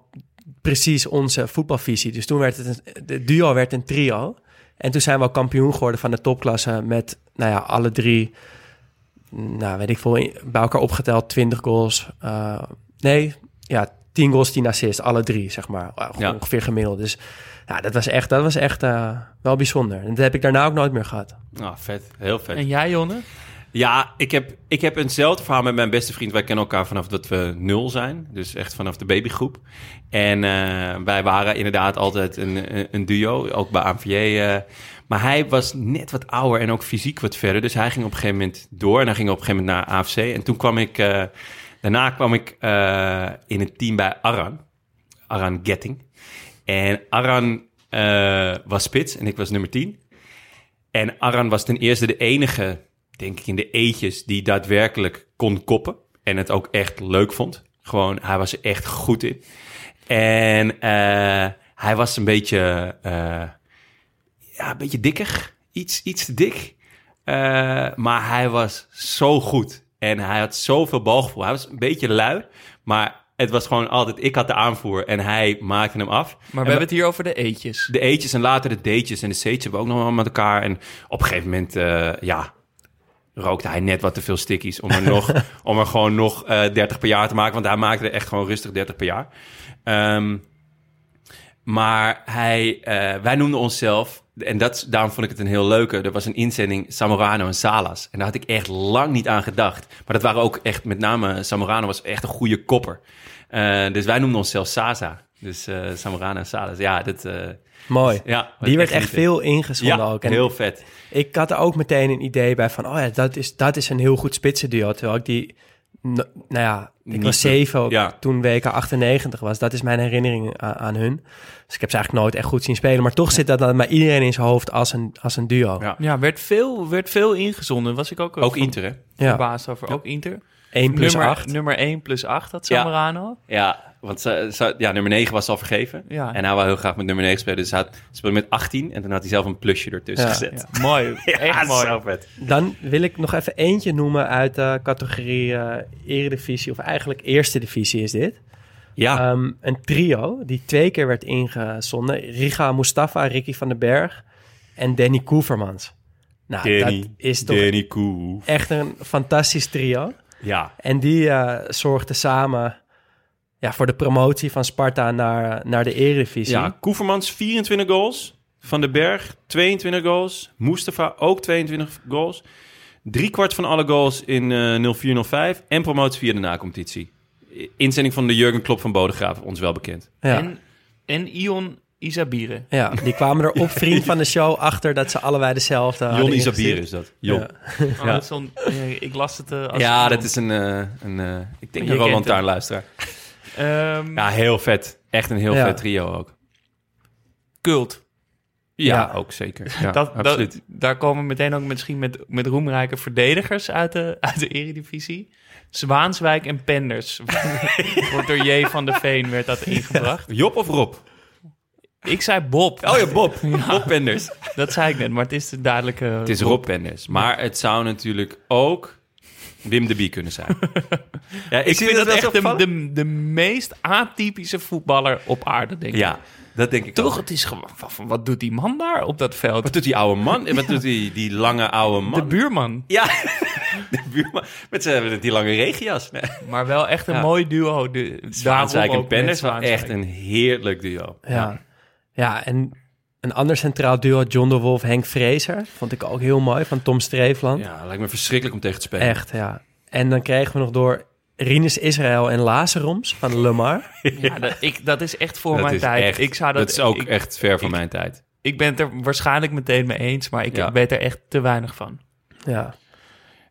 precies 0.61 1.05
onze 1.05 1.47
voetbalvisie. 1.47 2.11
Dus 2.11 2.25
toen 2.25 2.39
werd 2.39 2.57
het 2.57 2.67
een, 2.67 3.05
de 3.05 3.23
duo 3.23 3.53
werd 3.53 3.73
een 3.73 3.85
trio. 3.85 4.35
En 4.77 4.91
toen 4.91 5.01
zijn 5.01 5.19
we 5.19 5.25
ook 5.25 5.33
kampioen 5.33 5.73
geworden 5.73 5.99
van 5.99 6.11
de 6.11 6.21
topklasse 6.21 6.81
met, 6.81 7.19
nou 7.35 7.51
ja, 7.51 7.57
alle 7.57 7.91
drie, 7.91 8.33
nou 9.29 9.77
weet 9.77 9.89
ik 9.89 9.97
veel, 9.97 10.31
bij 10.45 10.61
elkaar 10.61 10.81
opgeteld 10.81 11.29
20 11.29 11.59
goals. 11.61 12.09
Eh, 12.19 12.63
nee, 12.97 13.35
ja, 13.59 13.93
10 14.11 14.31
goals, 14.31 14.51
10 14.51 14.67
assists, 14.67 15.01
alle 15.01 15.23
drie, 15.23 15.51
zeg 15.51 15.67
maar. 15.67 15.91
Ja. 16.17 16.33
Ongeveer 16.33 16.61
gemiddeld. 16.61 16.97
Dus 16.97 17.17
ja, 17.65 17.81
dat 17.81 17.93
was 17.93 18.07
echt, 18.07 18.29
dat 18.29 18.41
was 18.43 18.55
echt 18.55 18.83
eh, 18.83 19.17
wel 19.41 19.55
bijzonder. 19.55 19.97
En 19.99 20.07
dat 20.07 20.17
heb 20.17 20.35
ik 20.35 20.41
daarna 20.41 20.65
ook 20.65 20.73
nooit 20.73 20.91
meer 20.91 21.05
gehad. 21.05 21.35
Nou, 21.51 21.75
vet. 21.77 22.11
Heel 22.17 22.39
vet. 22.39 22.57
En 22.57 22.67
jij, 22.67 22.89
Jonne? 22.89 23.19
Ja, 23.71 24.13
ik 24.17 24.31
heb, 24.31 24.55
ik 24.67 24.81
heb 24.81 24.95
eenzelfde 24.97 25.43
verhaal 25.43 25.61
met 25.63 25.75
mijn 25.75 25.89
beste 25.89 26.13
vriend. 26.13 26.31
Wij 26.31 26.43
kennen 26.43 26.63
elkaar 26.65 26.87
vanaf 26.87 27.07
dat 27.07 27.27
we 27.27 27.53
nul 27.57 27.89
zijn. 27.89 28.27
Dus 28.31 28.55
echt 28.55 28.75
vanaf 28.75 28.97
de 28.97 29.05
babygroep. 29.05 29.57
En 30.09 30.43
eh, 30.43 30.95
wij 31.05 31.23
waren 31.23 31.55
inderdaad 31.55 31.97
altijd 31.97 32.37
een, 32.37 32.95
een- 32.95 33.05
duo. 33.05 33.49
Ook 33.49 33.69
bij 33.69 33.81
ANVJ. 33.81 34.15
eh. 34.39 34.57
maar 35.07 35.21
hij 35.21 35.47
was 35.49 35.73
net 35.73 36.11
wat 36.11 36.27
ouder 36.27 36.61
en 36.61 36.71
ook 36.71 36.83
fysiek 36.83 37.19
wat 37.19 37.35
verder. 37.35 37.61
Dus 37.61 37.73
hij 37.73 37.91
ging 37.91 38.05
op 38.05 38.11
een 38.11 38.17
gegeven 38.17 38.37
moment 38.37 38.67
door. 38.69 38.99
En 38.99 39.05
hij 39.05 39.15
ging 39.15 39.29
op 39.29 39.37
een 39.39 39.43
gegeven 39.43 39.65
moment 39.65 39.87
naar 39.87 39.97
AFC. 39.97 40.17
En 40.17 40.43
toen 40.43 40.57
kwam 40.57 40.77
ik... 40.77 40.97
eh, 40.97 41.23
daarna 41.81 42.09
kwam 42.09 42.33
ik 42.33 42.55
eh, 42.59 43.29
in 43.47 43.59
het 43.59 43.77
team 43.77 43.95
bij 43.95 44.17
Aran. 44.21 44.59
Aran 45.27 45.59
Getting. 45.63 46.02
En 46.65 47.01
Aran 47.09 47.63
eh, 47.89 48.55
was 48.65 48.83
spits 48.83 49.17
en 49.17 49.27
ik 49.27 49.37
was 49.37 49.49
nummer 49.49 49.69
10. 49.69 49.99
En 50.91 51.19
Aran 51.19 51.49
was 51.49 51.65
ten 51.65 51.77
eerste 51.77 52.07
de 52.07 52.17
enige, 52.17 52.81
denk 53.11 53.39
ik, 53.39 53.47
in 53.47 53.55
de 53.55 53.69
eetjes 53.69 54.23
die 54.23 54.41
daadwerkelijk 54.41 55.27
kon 55.35 55.63
koppen. 55.63 55.95
En 56.23 56.37
het 56.37 56.51
ook 56.51 56.67
echt 56.71 56.99
leuk 56.99 57.33
vond. 57.33 57.63
Gewoon, 57.81 58.19
hij 58.21 58.37
was 58.37 58.53
er 58.53 58.59
echt 58.61 58.85
goed 58.85 59.23
in. 59.23 59.43
En 60.07 60.79
eh, 60.79 61.47
hij 61.75 61.95
was 61.95 62.17
een 62.17 62.23
beetje, 62.23 62.95
eh, 63.01 63.49
ja, 64.57 64.71
een 64.71 64.77
beetje 64.77 64.99
dikker. 64.99 65.53
Iets, 65.71 66.03
iets 66.03 66.25
te 66.25 66.33
dik. 66.33 66.75
Maar 67.95 68.27
hij 68.29 68.49
was 68.49 68.87
zo 68.91 69.41
goed. 69.41 69.83
En 69.99 70.19
hij 70.19 70.39
had 70.39 70.55
zoveel 70.55 71.01
balgevoel. 71.01 71.43
Hij 71.43 71.51
was 71.51 71.69
een 71.69 71.79
beetje 71.79 72.09
lui, 72.09 72.45
maar 72.83 73.22
het 73.35 73.49
was 73.49 73.67
gewoon 73.67 73.89
altijd... 73.89 74.23
Ik 74.23 74.35
had 74.35 74.47
de 74.47 74.53
aanvoer 74.53 75.07
en 75.07 75.19
hij 75.19 75.57
maakte 75.59 75.97
hem 75.97 76.07
af. 76.07 76.37
Maar 76.37 76.45
En 76.45 76.49
we 76.51 76.57
hebben 76.57 76.79
het 76.79 76.89
hier 76.89 77.05
over 77.05 77.23
de 77.23 77.33
eetjes. 77.33 77.89
de 77.91 77.99
eetjes 77.99 78.33
en 78.33 78.41
later 78.41 78.69
de 78.69 78.75
datejes 78.75 79.21
en 79.21 79.29
de 79.29 79.35
C'tjes 79.35 79.63
hebben 79.63 79.71
we 79.71 79.85
ook 79.85 79.91
nog 79.91 80.01
wel 80.01 80.11
met 80.11 80.25
elkaar. 80.25 80.61
En 80.61 80.79
op 81.07 81.19
een 81.21 81.27
gegeven 81.27 81.49
moment, 81.49 81.75
eh, 81.75 82.13
ja, 82.19 82.53
rookte 83.33 83.67
hij 83.67 83.79
net 83.79 84.01
wat 84.01 84.13
te 84.13 84.21
veel 84.21 84.37
stickies 84.37 84.79
om 84.79 84.89
er, 84.89 85.01
nog, 85.01 85.31
om 85.63 85.79
er 85.79 85.85
gewoon 85.85 86.15
nog 86.15 86.45
eh 86.45 86.73
30 86.73 86.99
per 86.99 87.07
jaar 87.07 87.27
te 87.27 87.35
maken. 87.35 87.53
Want 87.53 87.65
hij 87.65 87.77
maakte 87.77 88.05
er 88.05 88.13
echt 88.13 88.27
gewoon 88.27 88.47
rustig 88.47 88.71
30 88.71 88.95
per 88.95 89.05
jaar. 89.05 89.27
Ehm, 89.83 90.37
maar 91.63 92.21
hij, 92.25 92.79
eh, 92.81 93.21
wij 93.21 93.35
noemden 93.35 93.59
onszelf, 93.59 94.22
en 94.37 94.57
dat, 94.57 94.85
daarom 94.89 95.11
vond 95.11 95.23
ik 95.25 95.31
het 95.31 95.39
een 95.39 95.47
heel 95.47 95.67
leuke. 95.67 96.01
Er 96.01 96.11
was 96.11 96.25
een 96.25 96.35
inzending 96.35 96.85
Samorano 96.87 97.45
en 97.45 97.53
Salas. 97.53 98.07
En 98.11 98.17
daar 98.17 98.27
had 98.27 98.35
ik 98.35 98.43
echt 98.43 98.67
lang 98.67 99.11
niet 99.11 99.27
aan 99.27 99.43
gedacht. 99.43 99.87
Maar 99.89 100.13
dat 100.13 100.21
waren 100.21 100.41
ook 100.41 100.59
echt, 100.63 100.83
met 100.83 100.99
name 100.99 101.43
Samorano 101.43 101.87
was 101.87 102.01
echt 102.01 102.23
een 102.23 102.29
goede 102.29 102.63
kopper. 102.63 102.99
Eh, 103.47 103.91
dus 103.93 104.05
wij 104.05 104.19
noemden 104.19 104.37
onszelf 104.37 104.67
Sasa. 104.67 105.21
Dus 105.39 105.67
eh 105.67 105.81
Samorano 105.95 106.39
en 106.39 106.45
Salas. 106.45 106.77
Ja, 106.77 107.03
dat... 107.03 107.25
eh, 107.25 107.33
Mooi. 107.87 108.21
ja, 108.25 108.51
Die 108.59 108.77
werd 108.77 108.91
echt 108.91 109.09
veel 109.09 109.39
ingezonden 109.39 109.97
Ja, 109.97 110.03
ook. 110.11 110.23
En 110.23 110.31
heel 110.31 110.49
vet. 110.49 110.83
Ik 111.09 111.35
had 111.35 111.51
er 111.51 111.57
ook 111.57 111.75
meteen 111.75 112.09
een 112.09 112.21
idee 112.21 112.55
bij 112.55 112.69
van, 112.69 112.85
oh 112.87 112.97
ja, 112.97 113.09
dat 113.09 113.35
is, 113.35 113.55
dat 113.55 113.77
is 113.77 113.89
een 113.89 113.99
heel 113.99 114.15
goed 114.15 114.33
spitsenduo. 114.33 114.91
Terwijl 114.91 115.17
ik 115.17 115.25
die, 115.25 115.55
nou 116.03 116.25
ja, 116.49 116.91
ik 117.03 117.11
Niet 117.11 117.23
was 117.23 117.39
zeven 117.39 117.89
ja. 117.89 118.13
toen 118.19 118.41
WK 118.41 118.65
98 118.65 119.39
was. 119.39 119.59
Dat 119.59 119.73
is 119.73 119.81
mijn 119.81 119.99
herinnering 119.99 120.57
aan, 120.57 120.75
aan 120.75 120.95
hun. 120.95 121.15
Dus 121.65 121.75
ik 121.75 121.81
heb 121.81 121.89
ze 121.89 121.95
eigenlijk 121.95 122.25
nooit 122.25 122.35
echt 122.35 122.45
goed 122.45 122.63
zien 122.63 122.75
spelen. 122.75 123.03
Maar 123.03 123.13
toch 123.13 123.31
zit 123.31 123.47
dat 123.47 123.59
dan 123.59 123.77
bij 123.77 123.87
iedereen 123.87 124.21
in 124.21 124.33
zijn 124.33 124.47
hoofd 124.47 124.71
als 124.71 124.93
een, 124.93 125.15
als 125.21 125.37
een 125.37 125.47
duo. 125.47 125.77
Ja. 125.81 125.95
Ja, 125.97 126.19
werd 126.19 126.39
veel, 126.39 126.89
werd 126.89 127.09
veel 127.09 127.33
ingezonden. 127.33 127.95
Was 127.95 128.11
ik 128.11 128.19
ook, 128.19 128.37
Ook 128.37 128.57
Inter, 128.57 128.83
hè? 128.83 128.89
Ja, 129.15 129.27
verbaasd 129.29 129.69
over. 129.69 129.91
Ook 129.91 130.05
Inter. 130.05 130.39
1 130.71 130.93
plus 130.93 131.13
nummer, 131.13 131.29
8. 131.31 131.47
Nummer 131.51 131.77
1 131.77 132.01
plus 132.01 132.25
8 132.25 132.51
had 132.51 132.67
Ja. 132.67 132.77
Zamorano. 132.77 133.37
Ja, 133.47 133.92
want 134.03 134.21
ze, 134.21 134.49
ze- 134.53 134.75
ja, 134.77 134.91
nummer 134.91 135.11
9 135.11 135.33
was 135.33 135.49
al 135.49 135.57
vergeven. 135.57 136.03
Ja. 136.07 136.33
En 136.33 136.45
hij 136.45 136.53
wou 136.53 136.67
heel 136.67 136.75
graag 136.75 136.95
met 136.95 137.05
nummer 137.05 137.23
9 137.23 137.39
spelen. 137.39 137.57
Dus 137.57 137.71
hij 137.71 137.79
had- 137.79 137.97
speelde 138.11 138.35
met 138.35 138.49
18 138.49 138.93
en 138.93 139.01
toen 139.01 139.11
had 139.11 139.19
hij 139.21 139.29
zelf 139.29 139.45
een 139.45 139.57
plusje 139.59 139.89
ertussen 139.89 140.27
Ja. 140.27 140.33
gezet. 140.33 140.65
Ja, 140.71 140.79
mooi. 140.81 141.13
Echt 141.25 141.67
mooi. 141.67 141.99
vet. 142.03 142.27
Dan 142.39 142.75
wil 142.81 143.01
ik 143.01 143.17
nog 143.17 143.33
even 143.33 143.53
eentje 143.55 143.93
noemen 143.93 144.27
uit 144.27 144.55
de 144.55 144.79
categorie 144.83 145.55
eh 145.55 145.75
eredivisie. 146.05 146.71
Of 146.71 146.77
eigenlijk 146.77 147.21
eerste 147.23 147.59
divisie 147.59 148.01
is 148.01 148.11
dit. 148.11 148.41
Ja, 148.95 149.29
Ehm, 149.31 149.51
een 149.61 149.77
trio 149.81 150.41
die 150.45 150.61
twee 150.65 150.89
keer 150.91 151.07
werd 151.07 151.23
ingezonden. 151.23 152.19
Riga 152.19 152.71
Mustafa, 152.71 153.25
Ricky 153.25 153.53
van 153.53 153.67
den 153.67 153.79
Berg 153.79 154.23
en 154.75 154.95
Danny 154.95 155.19
Koevermans. 155.19 155.93
Nou, 156.47 156.79
dat 156.79 157.07
is 157.17 157.43
toch 157.43 157.57
Danny 157.57 157.87
echt 158.45 158.69
een 158.69 158.95
fantastisch 159.01 159.65
trio. 159.67 160.13
Ja, 160.41 160.71
En 160.77 160.99
die 160.99 161.29
eh 161.29 161.55
zorgden 161.67 162.15
samen 162.15 162.77
ja, 163.63 163.73
voor 163.73 163.85
de 163.85 163.93
promotie 163.93 164.51
van 164.51 164.63
Sparta 164.65 165.11
naar, 165.11 165.61
naar 165.65 165.83
de 165.83 165.93
Eredivisie. 165.93 166.55
ja, 166.55 166.77
Koevermans 166.79 167.31
24 167.31 167.87
goals. 167.87 168.41
Van 168.59 168.81
den 168.81 168.91
Berg 168.91 169.35
22 169.47 170.01
goals. 170.03 170.51
Mustafa 170.57 171.13
ook 171.17 171.41
22 171.41 171.99
goals. 172.09 172.43
Drie 173.03 173.29
kwart 173.29 173.53
van 173.53 173.65
alle 173.65 173.87
goals 173.87 174.23
in 174.25 174.51
eh 174.51 175.55
04-05 175.55 175.67
en 175.67 175.81
promotie 175.81 176.19
via 176.19 176.33
de 176.33 176.39
nacompetitie. 176.39 177.11
Inzending 177.77 178.13
van 178.13 178.27
de 178.27 178.35
Jurgen 178.35 178.61
Klopp 178.61 178.81
van 178.81 178.91
Bodegraaf, 178.91 179.39
ons 179.39 179.59
wel 179.59 179.71
bekend. 179.71 180.09
Ja. 180.21 180.37
En, 180.37 180.59
en 181.05 181.27
Ion 181.27 181.77
Isabire. 181.99 182.63
ja, 182.69 182.89
die 183.03 183.13
kwamen 183.13 183.43
er 183.45 183.51
op 183.51 183.69
vriend 183.83 184.03
van 184.03 184.17
de 184.17 184.23
show 184.25 184.55
achter 184.57 184.93
dat 184.93 185.11
ze 185.11 185.19
allebei 185.19 185.53
dezelfde 185.53 186.05
hadden 186.05 186.23
Jon 186.25 186.33
ingestuurd. 186.33 186.57
Isabir 186.57 186.81
is 186.83 186.89
dat. 186.89 187.11
Jon. 187.19 187.39
Ja. 187.39 187.47
Oh, 187.99 188.05
Ja. 188.05 188.11
dat 188.13 188.23
eh, 188.65 189.01
ik 189.01 189.13
las 189.15 189.37
het 189.37 189.51
eh, 189.51 189.67
als 189.67 189.81
Ja, 189.81 189.99
Ion. 190.01 190.09
dat 190.15 190.23
is 190.23 190.35
een, 190.35 190.51
eh, 190.51 190.77
een 191.03 191.19
eh, 191.19 191.37
ik 191.59 191.73
denk 191.73 191.85
Je 191.85 191.91
een 191.91 191.97
Roland 191.97 192.25
luisteraar. 192.43 192.83
Ehm, 193.57 194.13
Ja, 194.15 194.29
heel 194.29 194.59
vet. 194.59 194.99
Echt 195.09 195.29
een 195.29 195.37
heel 195.37 195.53
Ja. 195.55 195.65
vet 195.65 195.77
trio 195.77 196.13
ook. 196.13 196.37
Cult. 197.61 198.01
Ja, 198.75 198.95
Ja. 198.95 199.11
ook 199.13 199.31
zeker. 199.31 199.75
Ja, 199.81 199.91
dat, 199.91 200.13
absoluut. 200.13 200.51
dat, 200.51 200.61
daar 200.67 200.97
komen 200.97 201.21
we 201.21 201.27
meteen 201.27 201.53
ook 201.53 201.61
misschien 201.63 201.99
met, 201.99 202.17
met 202.27 202.47
roemrijke 202.47 202.97
verdedigers 202.97 203.71
uit 203.71 203.91
de, 203.91 204.17
uit 204.19 204.39
de 204.39 204.47
eredivisie. 204.47 205.29
Zwaanswijk 205.69 206.45
en 206.45 206.63
Penders. 206.63 207.21
Wordt 208.11 208.27
door 208.27 208.37
J. 208.45 208.65
van 208.65 208.85
de 208.85 208.93
Veen 208.93 209.29
werd 209.29 209.45
dat 209.45 209.61
ingebracht. 209.61 210.25
Job 210.27 210.55
of 210.55 210.67
Rob? 210.67 210.93
Ik 212.01 212.21
zei 212.21 212.39
Bob. 212.41 212.85
Oh 212.87 212.97
ja, 212.97 213.05
Bob. 213.05 213.35
Bob 213.67 213.83
Penders. 213.87 214.29
Dat 214.55 214.73
zei 214.73 214.91
ik 214.93 214.97
net, 214.99 215.11
maar 215.11 215.23
het 215.23 215.31
is 215.33 215.49
de 215.49 215.61
duidelijke... 215.61 216.05
Het 216.05 216.29
is 216.29 216.41
Rob 216.41 216.65
Penders. 216.65 217.07
Maar 217.07 217.39
het 217.41 217.57
zou 217.57 217.83
natuurlijk 217.83 218.39
ook 218.47 218.97
Wim 219.63 219.87
de 219.87 219.95
Bie 219.95 220.09
kunnen 220.09 220.31
zijn. 220.31 220.57
ja, 221.49 221.59
Ik 221.59 221.77
vind 221.77 221.95
dat 221.95 222.07
echt 222.07 222.31
de, 222.33 222.55
de, 222.57 222.89
de 222.93 223.05
meest 223.05 223.75
atypische 223.81 224.59
voetballer 224.59 225.21
op 225.25 225.47
aarde, 225.47 225.77
denk 225.77 225.93
ik. 225.93 225.99
Ja, 225.99 226.19
dat 226.55 226.71
denk 226.71 226.85
ik 226.85 226.93
Toch, 226.93 227.05
ook. 227.13 227.17
het 227.19 227.29
is 227.29 227.45
gewoon... 227.45 227.67
Wat 228.07 228.25
doet 228.25 228.39
die 228.39 228.51
man 228.51 228.77
daar 228.77 229.03
op 229.03 229.17
dat 229.17 229.35
veld? 229.35 229.63
Wat 229.63 229.73
doet 229.73 229.83
die 229.83 229.95
oude 229.95 230.21
man? 230.21 230.47
Wat 230.55 230.67
doet 230.67 230.81
die, 230.81 231.11
die 231.11 231.31
lange 231.33 231.69
oude 231.69 232.05
man? 232.07 232.19
De 232.19 232.25
buurman. 232.25 232.83
Ja, 232.87 233.05
de 233.91 234.01
buurman. 234.11 234.43
Met, 234.69 234.83
zijn- 234.83 235.19
die 235.19 235.31
lange 235.31 235.55
regenjas. 235.55 236.11
Nee. 236.11 236.21
Maar 236.49 236.67
wel 236.67 236.87
echt 236.87 237.07
een 237.07 237.13
Ja. 237.15 237.21
mooi 237.21 237.47
duo. 237.47 237.91
De, 237.91 238.23
Zwaanswijk 238.29 238.87
daarom 238.91 239.07
en 239.09 239.37
Zwaanswijk. 239.37 239.73
echt 239.73 239.89
een 239.89 240.03
heerlijk 240.03 240.81
duo. 240.81 241.17
Ja. 241.27 241.61
ja, 242.11 242.45
en 242.45 242.71
een 243.23 243.33
ander 243.33 243.57
centraal 243.57 243.99
duo, 243.99 244.21
John 244.23 244.49
de 244.49 244.57
Wolf, 244.57 244.81
Henk 244.81 245.05
Vrezer. 245.05 245.65
Vond 245.77 245.91
ik 245.91 246.03
ook 246.03 246.19
heel 246.19 246.39
mooi, 246.39 246.65
van 246.65 246.81
Tom 246.81 246.99
Streefland. 246.99 247.63
Ja, 247.63 247.85
lijkt 247.85 248.01
me 248.01 248.07
verschrikkelijk 248.07 248.55
om 248.55 248.61
tegen 248.61 248.77
te 248.79 248.85
spelen. 248.85 249.07
Echt, 249.07 249.29
ja. 249.31 249.61
En 249.89 250.09
dan 250.09 250.21
kregen 250.21 250.53
we 250.53 250.59
nog 250.59 250.69
door 250.69 251.05
Rinus 251.35 251.77
Israël 251.77 252.31
en 252.31 252.39
Lazaroms 252.39 253.15
van 253.15 253.35
Lamar. 253.35 253.91
Ja, 254.21 254.39
dat, 254.39 254.57
ik, 254.59 254.85
dat 254.85 255.01
is 255.01 255.17
echt 255.17 255.39
voor 255.39 255.57
Dat 255.57 255.65
mijn 255.65 255.79
tijd. 255.79 256.03
echt- 256.03 256.19
ik 256.19 256.33
zou 256.33 256.53
dat, 256.53 256.61
dat 256.67 256.71
is 256.71 256.79
ook 256.83 256.95
ik, 257.01 257.07
echt 257.07 257.37
ver 257.37 257.57
van 257.59 257.67
ik- 257.67 257.73
mijn 257.75 257.89
tijd. 257.89 258.23
ik 258.41 258.57
ben 258.57 258.67
het 258.67 258.79
er 258.79 258.89
waarschijnlijk 259.01 259.51
meteen 259.51 259.85
mee 259.87 259.97
eens, 259.97 260.29
maar 260.29 260.45
ik 260.45 260.55
Ja. 260.55 260.71
weet 260.71 260.91
er 260.91 260.99
echt 260.99 261.19
te 261.29 261.41
weinig 261.41 261.75
van. 261.75 261.99
Ja, 262.45 262.75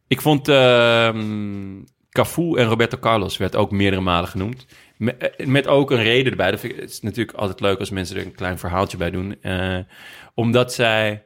Ik 0.08 0.20
vond 0.20 0.48
ehm 0.48 1.80
Cafu 2.12 2.56
en 2.56 2.64
Roberto 2.66 2.98
Carlos 2.98 3.36
werd 3.36 3.56
ook 3.56 3.70
meerdere 3.70 4.02
malen 4.02 4.28
genoemd. 4.28 4.66
Met, 4.96 5.16
eh, 5.36 5.46
met 5.46 5.66
ook 5.66 5.90
een 5.90 6.02
reden 6.02 6.30
erbij. 6.30 6.50
Dat 6.50 6.60
vind 6.60 6.72
ik, 6.72 6.80
het 6.80 6.90
is 6.90 7.00
natuurlijk 7.00 7.38
altijd 7.38 7.60
leuk 7.60 7.78
als 7.78 7.90
mensen 7.90 8.16
er 8.16 8.24
een 8.26 8.34
klein 8.34 8.58
verhaaltje 8.58 8.96
bij 8.96 9.10
doen. 9.10 9.36
Eh, 9.42 9.78
omdat 10.34 10.72
zij 10.74 11.24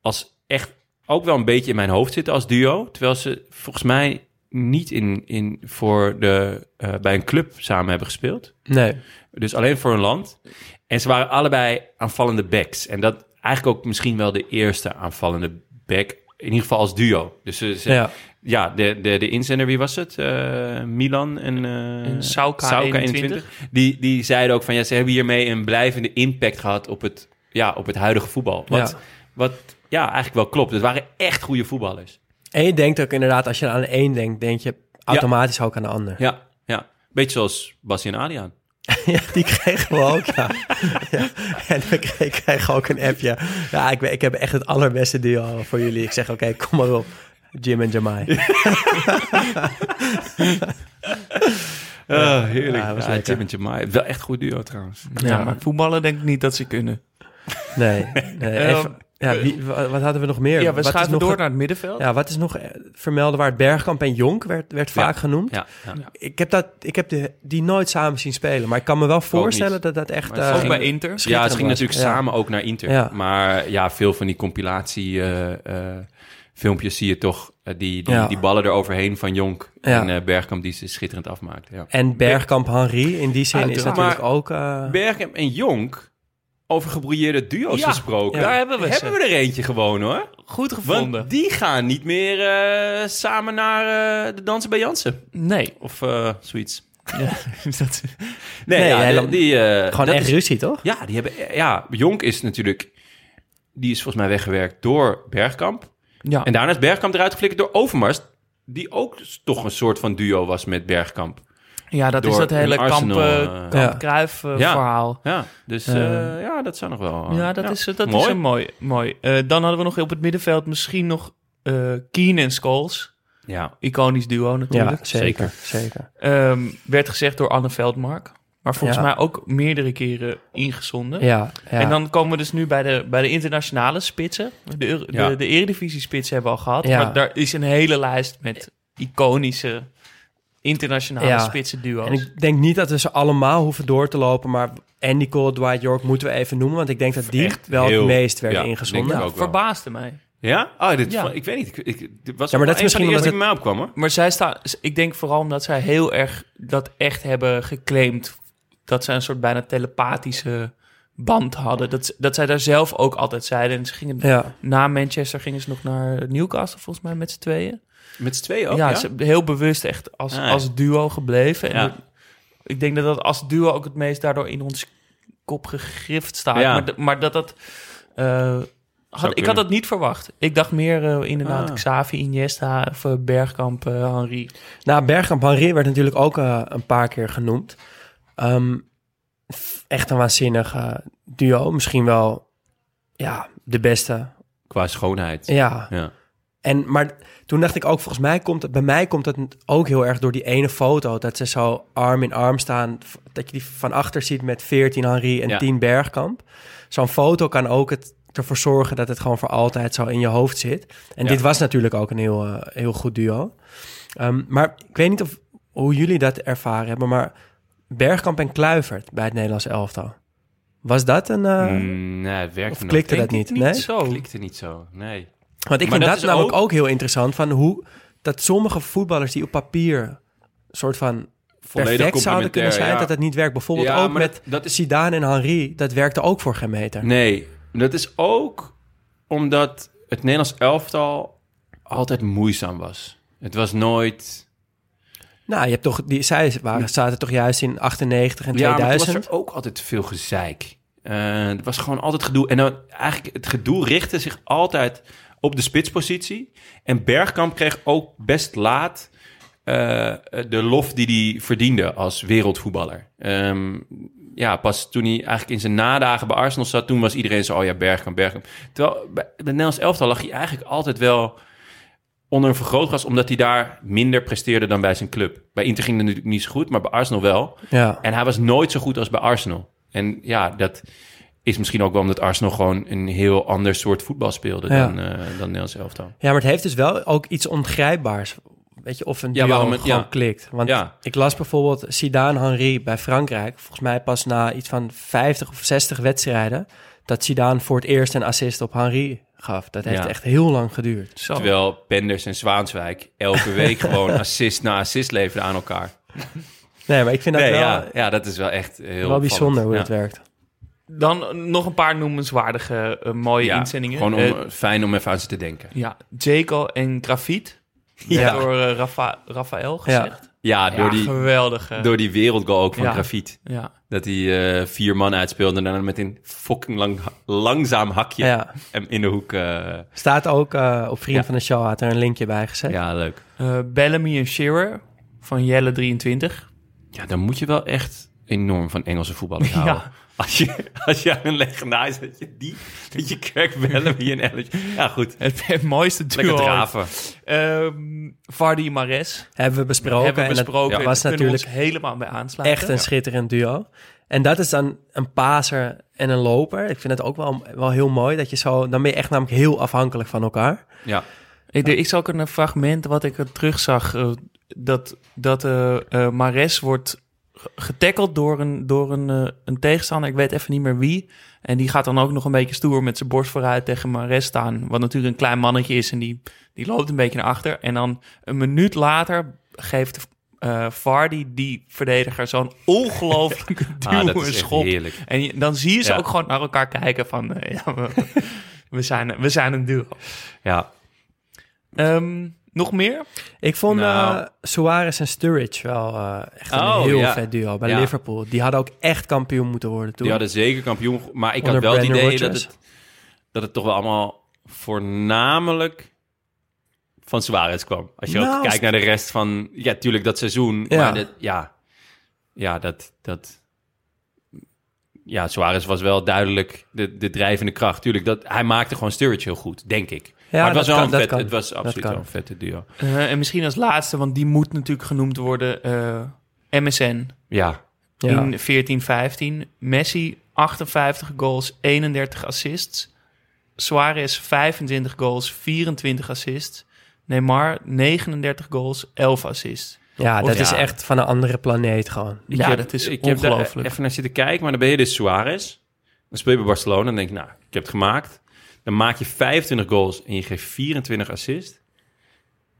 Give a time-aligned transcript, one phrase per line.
[0.00, 0.72] als echt
[1.06, 2.90] ook wel een beetje in mijn hoofd zitten als duo.
[2.90, 8.06] Terwijl ze volgens mij niet in, in voor de, eh, bij een club samen hebben
[8.06, 8.54] gespeeld.
[8.64, 8.96] nee.
[9.32, 10.40] Dus alleen voor een land.
[10.86, 12.86] En ze waren allebei aanvallende backs.
[12.86, 16.10] En dat eigenlijk ook misschien wel de eerste aanvallende back.
[16.36, 17.40] In ieder geval als duo.
[17.44, 18.10] Dus ze, ze- Ja.
[18.42, 20.18] Ja, de, de, de inzender, wie was het?
[20.18, 23.44] Eh, Milan en, eh En Sauka 21.
[23.70, 27.28] Die, die zeiden ook van, ja, ze hebben hiermee een blijvende impact gehad op het,
[27.50, 28.64] ja, op het huidige voetbal.
[28.68, 28.98] Wat, Ja.
[29.32, 29.52] wat
[29.88, 30.72] ja, eigenlijk wel klopt.
[30.72, 32.20] Het waren echt goede voetballers.
[32.50, 34.74] En je denkt ook inderdaad, als je aan de een denkt, denk je
[35.04, 36.14] automatisch ook aan de ander.
[36.18, 36.86] Ja, ja.
[37.12, 38.52] Beetje zoals Basje en Adriaan.
[39.06, 40.50] Ja, die kregen we ook, ja.
[41.10, 41.28] ja.
[41.68, 43.38] En we kregen, kregen ook een appje.
[43.70, 46.02] Ja, ik, ik heb echt het allerbeste duo voor jullie.
[46.02, 47.06] Ik zeg, oké, kom maar op.
[47.50, 48.24] Jim en Jamai.
[52.06, 52.84] Ah, heerlijk.
[52.84, 53.20] Ja, was Ja.
[53.20, 53.86] Tim en Jamai.
[53.86, 55.06] Wel echt goed duo trouwens.
[55.14, 57.00] Ja, maar voetballen denk ik niet dat ze kunnen.
[57.76, 58.06] Nee.
[58.38, 60.60] nee Eh, even, ja, wie, wa- wat hadden we nog meer?
[60.62, 62.00] Ja, we Wat is schuiven nog door het- naar het middenveld.
[62.00, 63.56] Ja, wat is nog eh, vermelden waard?
[63.56, 65.50] Bergkamp en Jonk werd, werd vaak genoemd.
[65.54, 65.92] Ja, ja.
[66.12, 68.68] Ik heb, dat, ik heb de, die nooit samen zien spelen.
[68.68, 70.30] Maar ik kan me wel voorstellen dat dat echt...
[70.38, 71.10] Ook gingen- bij Inter.
[71.10, 71.56] Ja, gingen was.
[71.68, 72.04] natuurlijk Ja.
[72.04, 72.90] samen ook naar Inter.
[72.90, 73.10] Ja.
[73.12, 75.96] Maar ja, veel van die compilatie eh, eh,
[76.60, 78.26] filmpjes zie je toch eh, die, die, Ja.
[78.26, 80.00] die ballen eroverheen van Jonk Ja.
[80.00, 81.68] en eh, Bergkamp die ze schitterend afmaakt.
[81.72, 81.86] Ja.
[81.88, 84.50] En Bergkamp Henry, in die zin is natuurlijk ook...
[84.50, 86.10] eh, Bergkamp en Jonk,
[86.66, 88.40] over gebrouilleerde duo's Ja, gesproken.
[88.40, 88.92] daar hebben we ze.
[88.92, 90.28] Hebben we er eentje gewoon hoor.
[90.44, 91.10] Goed gevonden.
[91.20, 93.84] Want die gaan niet meer eh, samen naar
[94.28, 95.20] eh, de dansen bij Jansen.
[95.30, 95.72] Nee.
[95.78, 96.88] Of eh zoiets.
[97.18, 97.18] Ja,
[97.78, 98.02] dat,
[98.66, 100.80] Nee, Nee, ja, die, dan- die, eh, gewoon echt is- ruzie, toch?
[100.82, 102.88] Ja, die hebben, ja, Jonk is natuurlijk...
[103.72, 105.89] Die is volgens mij weggewerkt door Bergkamp.
[106.20, 106.44] Ja.
[106.44, 108.20] En daarna is Bergkamp eruit geflikkerd door Overmars.
[108.64, 111.40] Die ook toch een soort van duo was met Bergkamp.
[111.88, 113.94] ja, dat is dat hele een kamp, Arsenal, eh, eh, Ja.
[113.98, 114.72] Kruif eh, Ja.
[114.72, 115.20] verhaal.
[115.22, 117.32] Ja, dus ja, dat zou nog wel...
[117.32, 118.24] Ja, dat, is, dat Mooi.
[118.24, 118.68] is een mooi.
[118.78, 119.16] mooi.
[119.20, 123.14] Eh, dan hadden we nog op het middenveld misschien nog eh Keen en Scholes.
[123.46, 125.06] Ja, Iconisch duo Ja, natuurlijk.
[125.06, 125.50] zeker.
[125.62, 126.10] zeker.
[126.18, 128.32] Ehm, werd gezegd door Anne Veldmark.
[128.62, 129.04] Maar volgens Ja.
[129.04, 131.24] mij ook meerdere keren ingezonden.
[131.24, 131.70] Ja, ja.
[131.70, 134.50] En dan komen we dus nu bij de, bij de internationale spitsen.
[134.64, 136.86] De, de, de eredivisie-spitsen hebben we al gehad.
[136.86, 137.02] Ja.
[137.02, 139.82] Maar daar is een hele lijst met iconische
[140.60, 141.38] internationale Ja.
[141.38, 142.06] spitsen duo's.
[142.06, 144.70] En ik denk niet dat we ze allemaal hoeven door te lopen, maar
[145.00, 147.86] Andy Cole, Dwight York moeten we even noemen, want ik denk dat die Echt wel
[147.86, 149.32] heel- het meest werden ja, ingezonden.
[149.34, 150.18] verbaasde mij.
[150.40, 150.70] Ja?
[150.78, 151.30] Oh, dit, Ja.
[151.30, 151.78] ik weet niet.
[151.78, 153.90] Ik, ik, dit was Ja, maar dat is misschien omdat bij mij opkwam, hoor.
[153.94, 158.38] Maar zij staan, ik denk vooral omdat zij heel erg dat echt hebben geclaimd.
[158.90, 160.70] Dat zij een soort bijna telepathische
[161.14, 161.90] band hadden.
[161.90, 163.78] Dat, dat zij daar zelf ook altijd zeiden.
[163.78, 167.38] En ze gingen Ja, na Manchester gingen ze nog naar Newcastle volgens mij met z'n
[167.38, 167.80] tweeën.
[168.18, 168.94] Met z'n tweeën ook, ja, ja?
[168.96, 170.50] ze heel bewust echt als, Ah, ja.
[170.50, 171.70] als duo gebleven.
[171.72, 171.94] En Ja.
[172.64, 174.86] ik- denk dat dat als duo ook het meest daardoor in ons
[175.44, 176.60] kop gegrift staat.
[176.60, 176.72] Ja.
[176.72, 177.54] Maar, maar dat dat...
[178.14, 178.58] eh,
[179.10, 180.32] had, ik had dat niet verwacht.
[180.38, 181.74] Ik dacht meer eh, inderdaad Ah.
[181.74, 184.48] Xavi, Iniesta of Bergkamp, eh, Henry.
[184.82, 187.76] nou Bergkamp Henry werd natuurlijk ook een paar keer genoemd.
[188.40, 188.78] Ehm,
[189.88, 190.76] echt een waanzinnig
[191.24, 191.70] duo.
[191.70, 192.50] Misschien wel
[193.12, 194.26] ja, de beste.
[194.66, 195.46] Qua schoonheid.
[195.46, 196.12] Ja, Ja.
[196.60, 199.88] En, maar toen dacht ik ook, volgens mij komt het, bij mij komt het ook
[199.88, 201.18] heel erg door die ene foto.
[201.18, 202.98] Dat ze zo arm in arm staan.
[203.32, 205.58] Dat je die van achter ziet met 14 Henri en Ja.
[205.58, 206.42] 10 Bergkamp.
[206.88, 210.26] Zo'n foto kan ook het, ervoor zorgen dat het gewoon voor altijd zo in je
[210.26, 210.94] hoofd zit.
[211.14, 211.30] En Ja.
[211.30, 213.54] dit was natuurlijk ook een heel, eh, heel goed duo.
[214.14, 215.38] Ehm, maar ik weet niet of,
[215.70, 217.32] hoe jullie dat ervaren hebben, maar
[217.94, 220.14] Bergkamp en Kluivert bij het Nederlands elftal.
[220.80, 221.44] Was dat een...
[221.46, 223.50] eh, Mm, nee, het werkte of klikte dat ik niet?
[223.50, 223.74] nee?
[223.74, 224.02] zo.
[224.02, 225.28] Klikte niet zo, nee.
[225.68, 226.70] Want ik Maar vind dat dat, is namelijk ook- ook...
[226.72, 227.84] heel interessant van hoe
[228.22, 230.20] dat sommige voetballers die op papier
[230.70, 231.26] soort van
[231.60, 232.98] Volledig perfect zouden kunnen zijn, ja.
[232.98, 233.52] dat het niet werkt.
[233.52, 236.70] Bijvoorbeeld Ja, ook met dat- dat is- Zidane en Henri, dat werkte ook voor geen
[236.70, 237.04] meter.
[237.04, 238.76] Nee, dat is ook
[239.26, 241.40] omdat het Nederlands elftal
[241.82, 243.18] altijd moeizaam was.
[243.40, 244.48] Het was nooit...
[245.50, 248.76] Nou, je hebt toch die zij waren zaten toch juist in 98 en Ja, maar
[248.76, 249.16] 2000.
[249.16, 250.78] was er ook altijd veel gezeik.
[251.02, 252.48] Eh er was gewoon altijd gedoe.
[252.48, 255.02] En dan eigenlijk het gedoe richtte zich altijd
[255.40, 256.52] op de spitspositie.
[256.84, 259.10] En Bergkamp kreeg ook best laat
[259.64, 260.14] eh,
[260.48, 263.08] de lof die hij verdiende als wereldvoetballer.
[263.18, 263.78] Ehm,
[264.34, 267.58] ja, pas toen hij eigenlijk in zijn nadagen bij Arsenal zat, toen was iedereen zo,
[267.58, 268.46] oh ja, Bergkamp, Bergkamp.
[268.72, 271.38] Terwijl bij het Nederlands elftal lag hij eigenlijk altijd wel
[272.32, 275.40] onder een vergrootglas, omdat hij daar minder presteerde dan bij zijn club.
[275.54, 277.58] Bij Inter ging het natuurlijk niet zo goed, maar bij Arsenal wel.
[277.70, 277.98] Ja.
[278.02, 279.68] En hij was nooit zo goed als bij Arsenal.
[279.90, 280.82] En ja, dat
[281.42, 284.86] is misschien ook wel omdat Arsenal gewoon een heel ander soort voetbal speelde Ja.
[284.86, 286.04] dan, eh dan Nederlands elftal.
[286.18, 288.36] ja, maar het heeft dus wel ook iets ongrijpbaars.
[288.82, 290.06] Weet je, of een Ja, duo waarom het- gewoon ja.
[290.10, 290.48] klikt.
[290.52, 290.96] Want Ja.
[291.02, 293.58] ik las bijvoorbeeld Zidane-Henri bij Frankrijk.
[293.58, 296.66] Volgens mij pas na iets van 50 of 60 wedstrijden...
[297.04, 299.70] dat Zidane voor het eerst een assist op Henri gaf.
[299.70, 300.08] Dat heeft Ja.
[300.08, 301.20] echt heel lang geduurd.
[301.20, 301.34] Zo.
[301.34, 305.90] Terwijl Penders en Zwaanswijk elke week gewoon assist na assist leverden aan elkaar.
[306.86, 309.20] Nee, maar ik vind dat Nee, wel, ja, ja, dat is wel echt heel wel
[309.20, 310.20] bijzonder hoe het werkt.
[310.86, 313.98] Dan nog een paar noemenswaardige eh, mooie Ja, inzendingen.
[313.98, 315.68] Gewoon om, Eh, fijn om even aan ze te denken.
[315.72, 317.58] ja, Jaco en Grafiet.
[317.94, 318.32] Ja.
[318.32, 320.30] Door eh, Rafa, Rafael gezegd.
[320.40, 321.70] Ja, door, Ja, die, geweldig.
[321.70, 321.82] eh.
[321.82, 322.92] door die wereldgoal ook van Ja.
[322.92, 323.38] Grafiet.
[323.44, 323.72] ja.
[323.90, 328.52] Dat hij eh, vier man uitspeelde en daarna met een fucking lang, langzaam hakje Ja.
[328.70, 329.32] hem in de hoek.
[329.32, 331.24] eh, Staat ook eh, op Vriend Ja.
[331.24, 332.70] van de Show, had er een linkje bij gezet.
[332.70, 333.22] ja, leuk.
[333.36, 334.80] Eh, Bellamy en Shearer
[335.20, 336.50] van Jelle 23.
[336.90, 339.90] Ja, dan moet je wel echt enorm van Engelse voetballers Ja.
[340.20, 340.54] Als je,
[340.84, 342.56] als je aan een legendaris dat je die,
[342.94, 344.46] dat je Kirk Bellamy en Ellis...
[344.76, 345.14] Ja, goed.
[345.18, 346.26] Het, het mooiste duo.
[346.26, 346.86] Lekker draven.
[347.24, 349.28] Ehm Vardy Mares.
[349.32, 350.04] Hebben we besproken.
[350.04, 350.78] hebben we en dat besproken.
[350.78, 352.58] ja, was natuurlijk helemaal bij aansluiten.
[352.58, 353.66] echt een schitterend duo.
[354.06, 356.70] En dat is dan een paser en een loper.
[356.70, 358.68] Ik vind het ook wel, wel heel mooi dat je zo...
[358.68, 360.64] Dan ben je echt namelijk heel afhankelijk van elkaar.
[360.84, 361.04] Ja.
[361.50, 363.94] Ik, er is ook een fragment wat ik er terugzag.
[363.94, 364.10] eh,
[364.56, 367.02] dat dat eh eh, Mares wordt
[367.54, 370.08] getackeld door een, door een, eh, een tegenstander.
[370.10, 371.10] Ik weet even niet meer wie.
[371.42, 374.24] En die gaat dan ook nog een beetje stoer met zijn borst vooruit tegen Mares
[374.24, 374.68] staan.
[374.68, 375.92] Wat natuurlijk een klein mannetje is.
[375.92, 376.22] En die,
[376.54, 377.58] die loopt een beetje naar achter.
[377.60, 384.24] En dan een minuut later geeft eh Vardy die verdediger zo'n ongelooflijke duw Ah, dat
[384.26, 384.62] en schop.
[384.62, 384.94] heerlijk.
[385.06, 385.98] En je- dan zie je ze Ja.
[385.98, 387.34] ook gewoon naar elkaar kijken van...
[387.34, 387.88] eh, ja, we,
[388.76, 389.86] we, zijn, we zijn een duo.
[390.42, 390.70] Ja.
[391.74, 393.02] Ehm, nog meer?
[393.40, 394.20] Ik vond Nou.
[394.20, 397.12] eh, Suarez en Sturridge wel eh, echt een Oh, heel ja.
[397.12, 397.78] vet duo bij Ja.
[397.78, 398.24] Liverpool.
[398.28, 400.02] Die hadden ook echt kampioen moeten worden toen.
[400.02, 401.00] Die hadden zeker kampioen.
[401.12, 402.58] Maar ik Onder had wel het idee dat het,
[403.32, 405.92] dat het toch wel allemaal voornamelijk
[407.04, 407.90] van Suarez kwam.
[407.96, 409.48] Als je Nou, ook kijkt naar de rest van...
[409.52, 410.66] Ja, tuurlijk dat seizoen.
[410.68, 410.76] Ja.
[410.76, 411.52] Maar dat, ja,
[412.34, 412.92] ja, dat...
[413.02, 413.38] dat
[415.04, 417.82] ja, Suarez was wel duidelijk de, de drijvende kracht.
[417.82, 420.14] Tuurlijk, dat, hij maakte gewoon Sturridge heel goed, denk ik.
[420.30, 421.18] Maar het was, wel kan, een vet, kan.
[421.18, 422.64] het was absoluut wel een vette duo.
[422.76, 425.62] Eh, en misschien als laatste, want die moet natuurlijk genoemd worden...
[425.62, 427.60] eh, MSN Ja,
[427.98, 428.26] Ja.
[428.38, 429.48] in 14-15.
[429.58, 432.94] Messi 58 goals, 31 assists.
[433.56, 436.64] Suarez 25 goals, 24 assists.
[437.04, 439.78] Neymar 39 goals, 11 assists.
[439.94, 442.18] Ja, dat is echt van een andere planeet gewoon.
[442.28, 443.68] Ik ja, heb- dat is ik heb daar ongelooflijk.
[443.68, 445.58] even naar zitten kijken, maar dan ben je dus Suarez.
[446.08, 448.20] Dan speel je bij Barcelona en dan denk je, nou, ik heb het gemaakt.
[448.64, 451.58] Dan maak je 25 goals en je geeft 24 assists.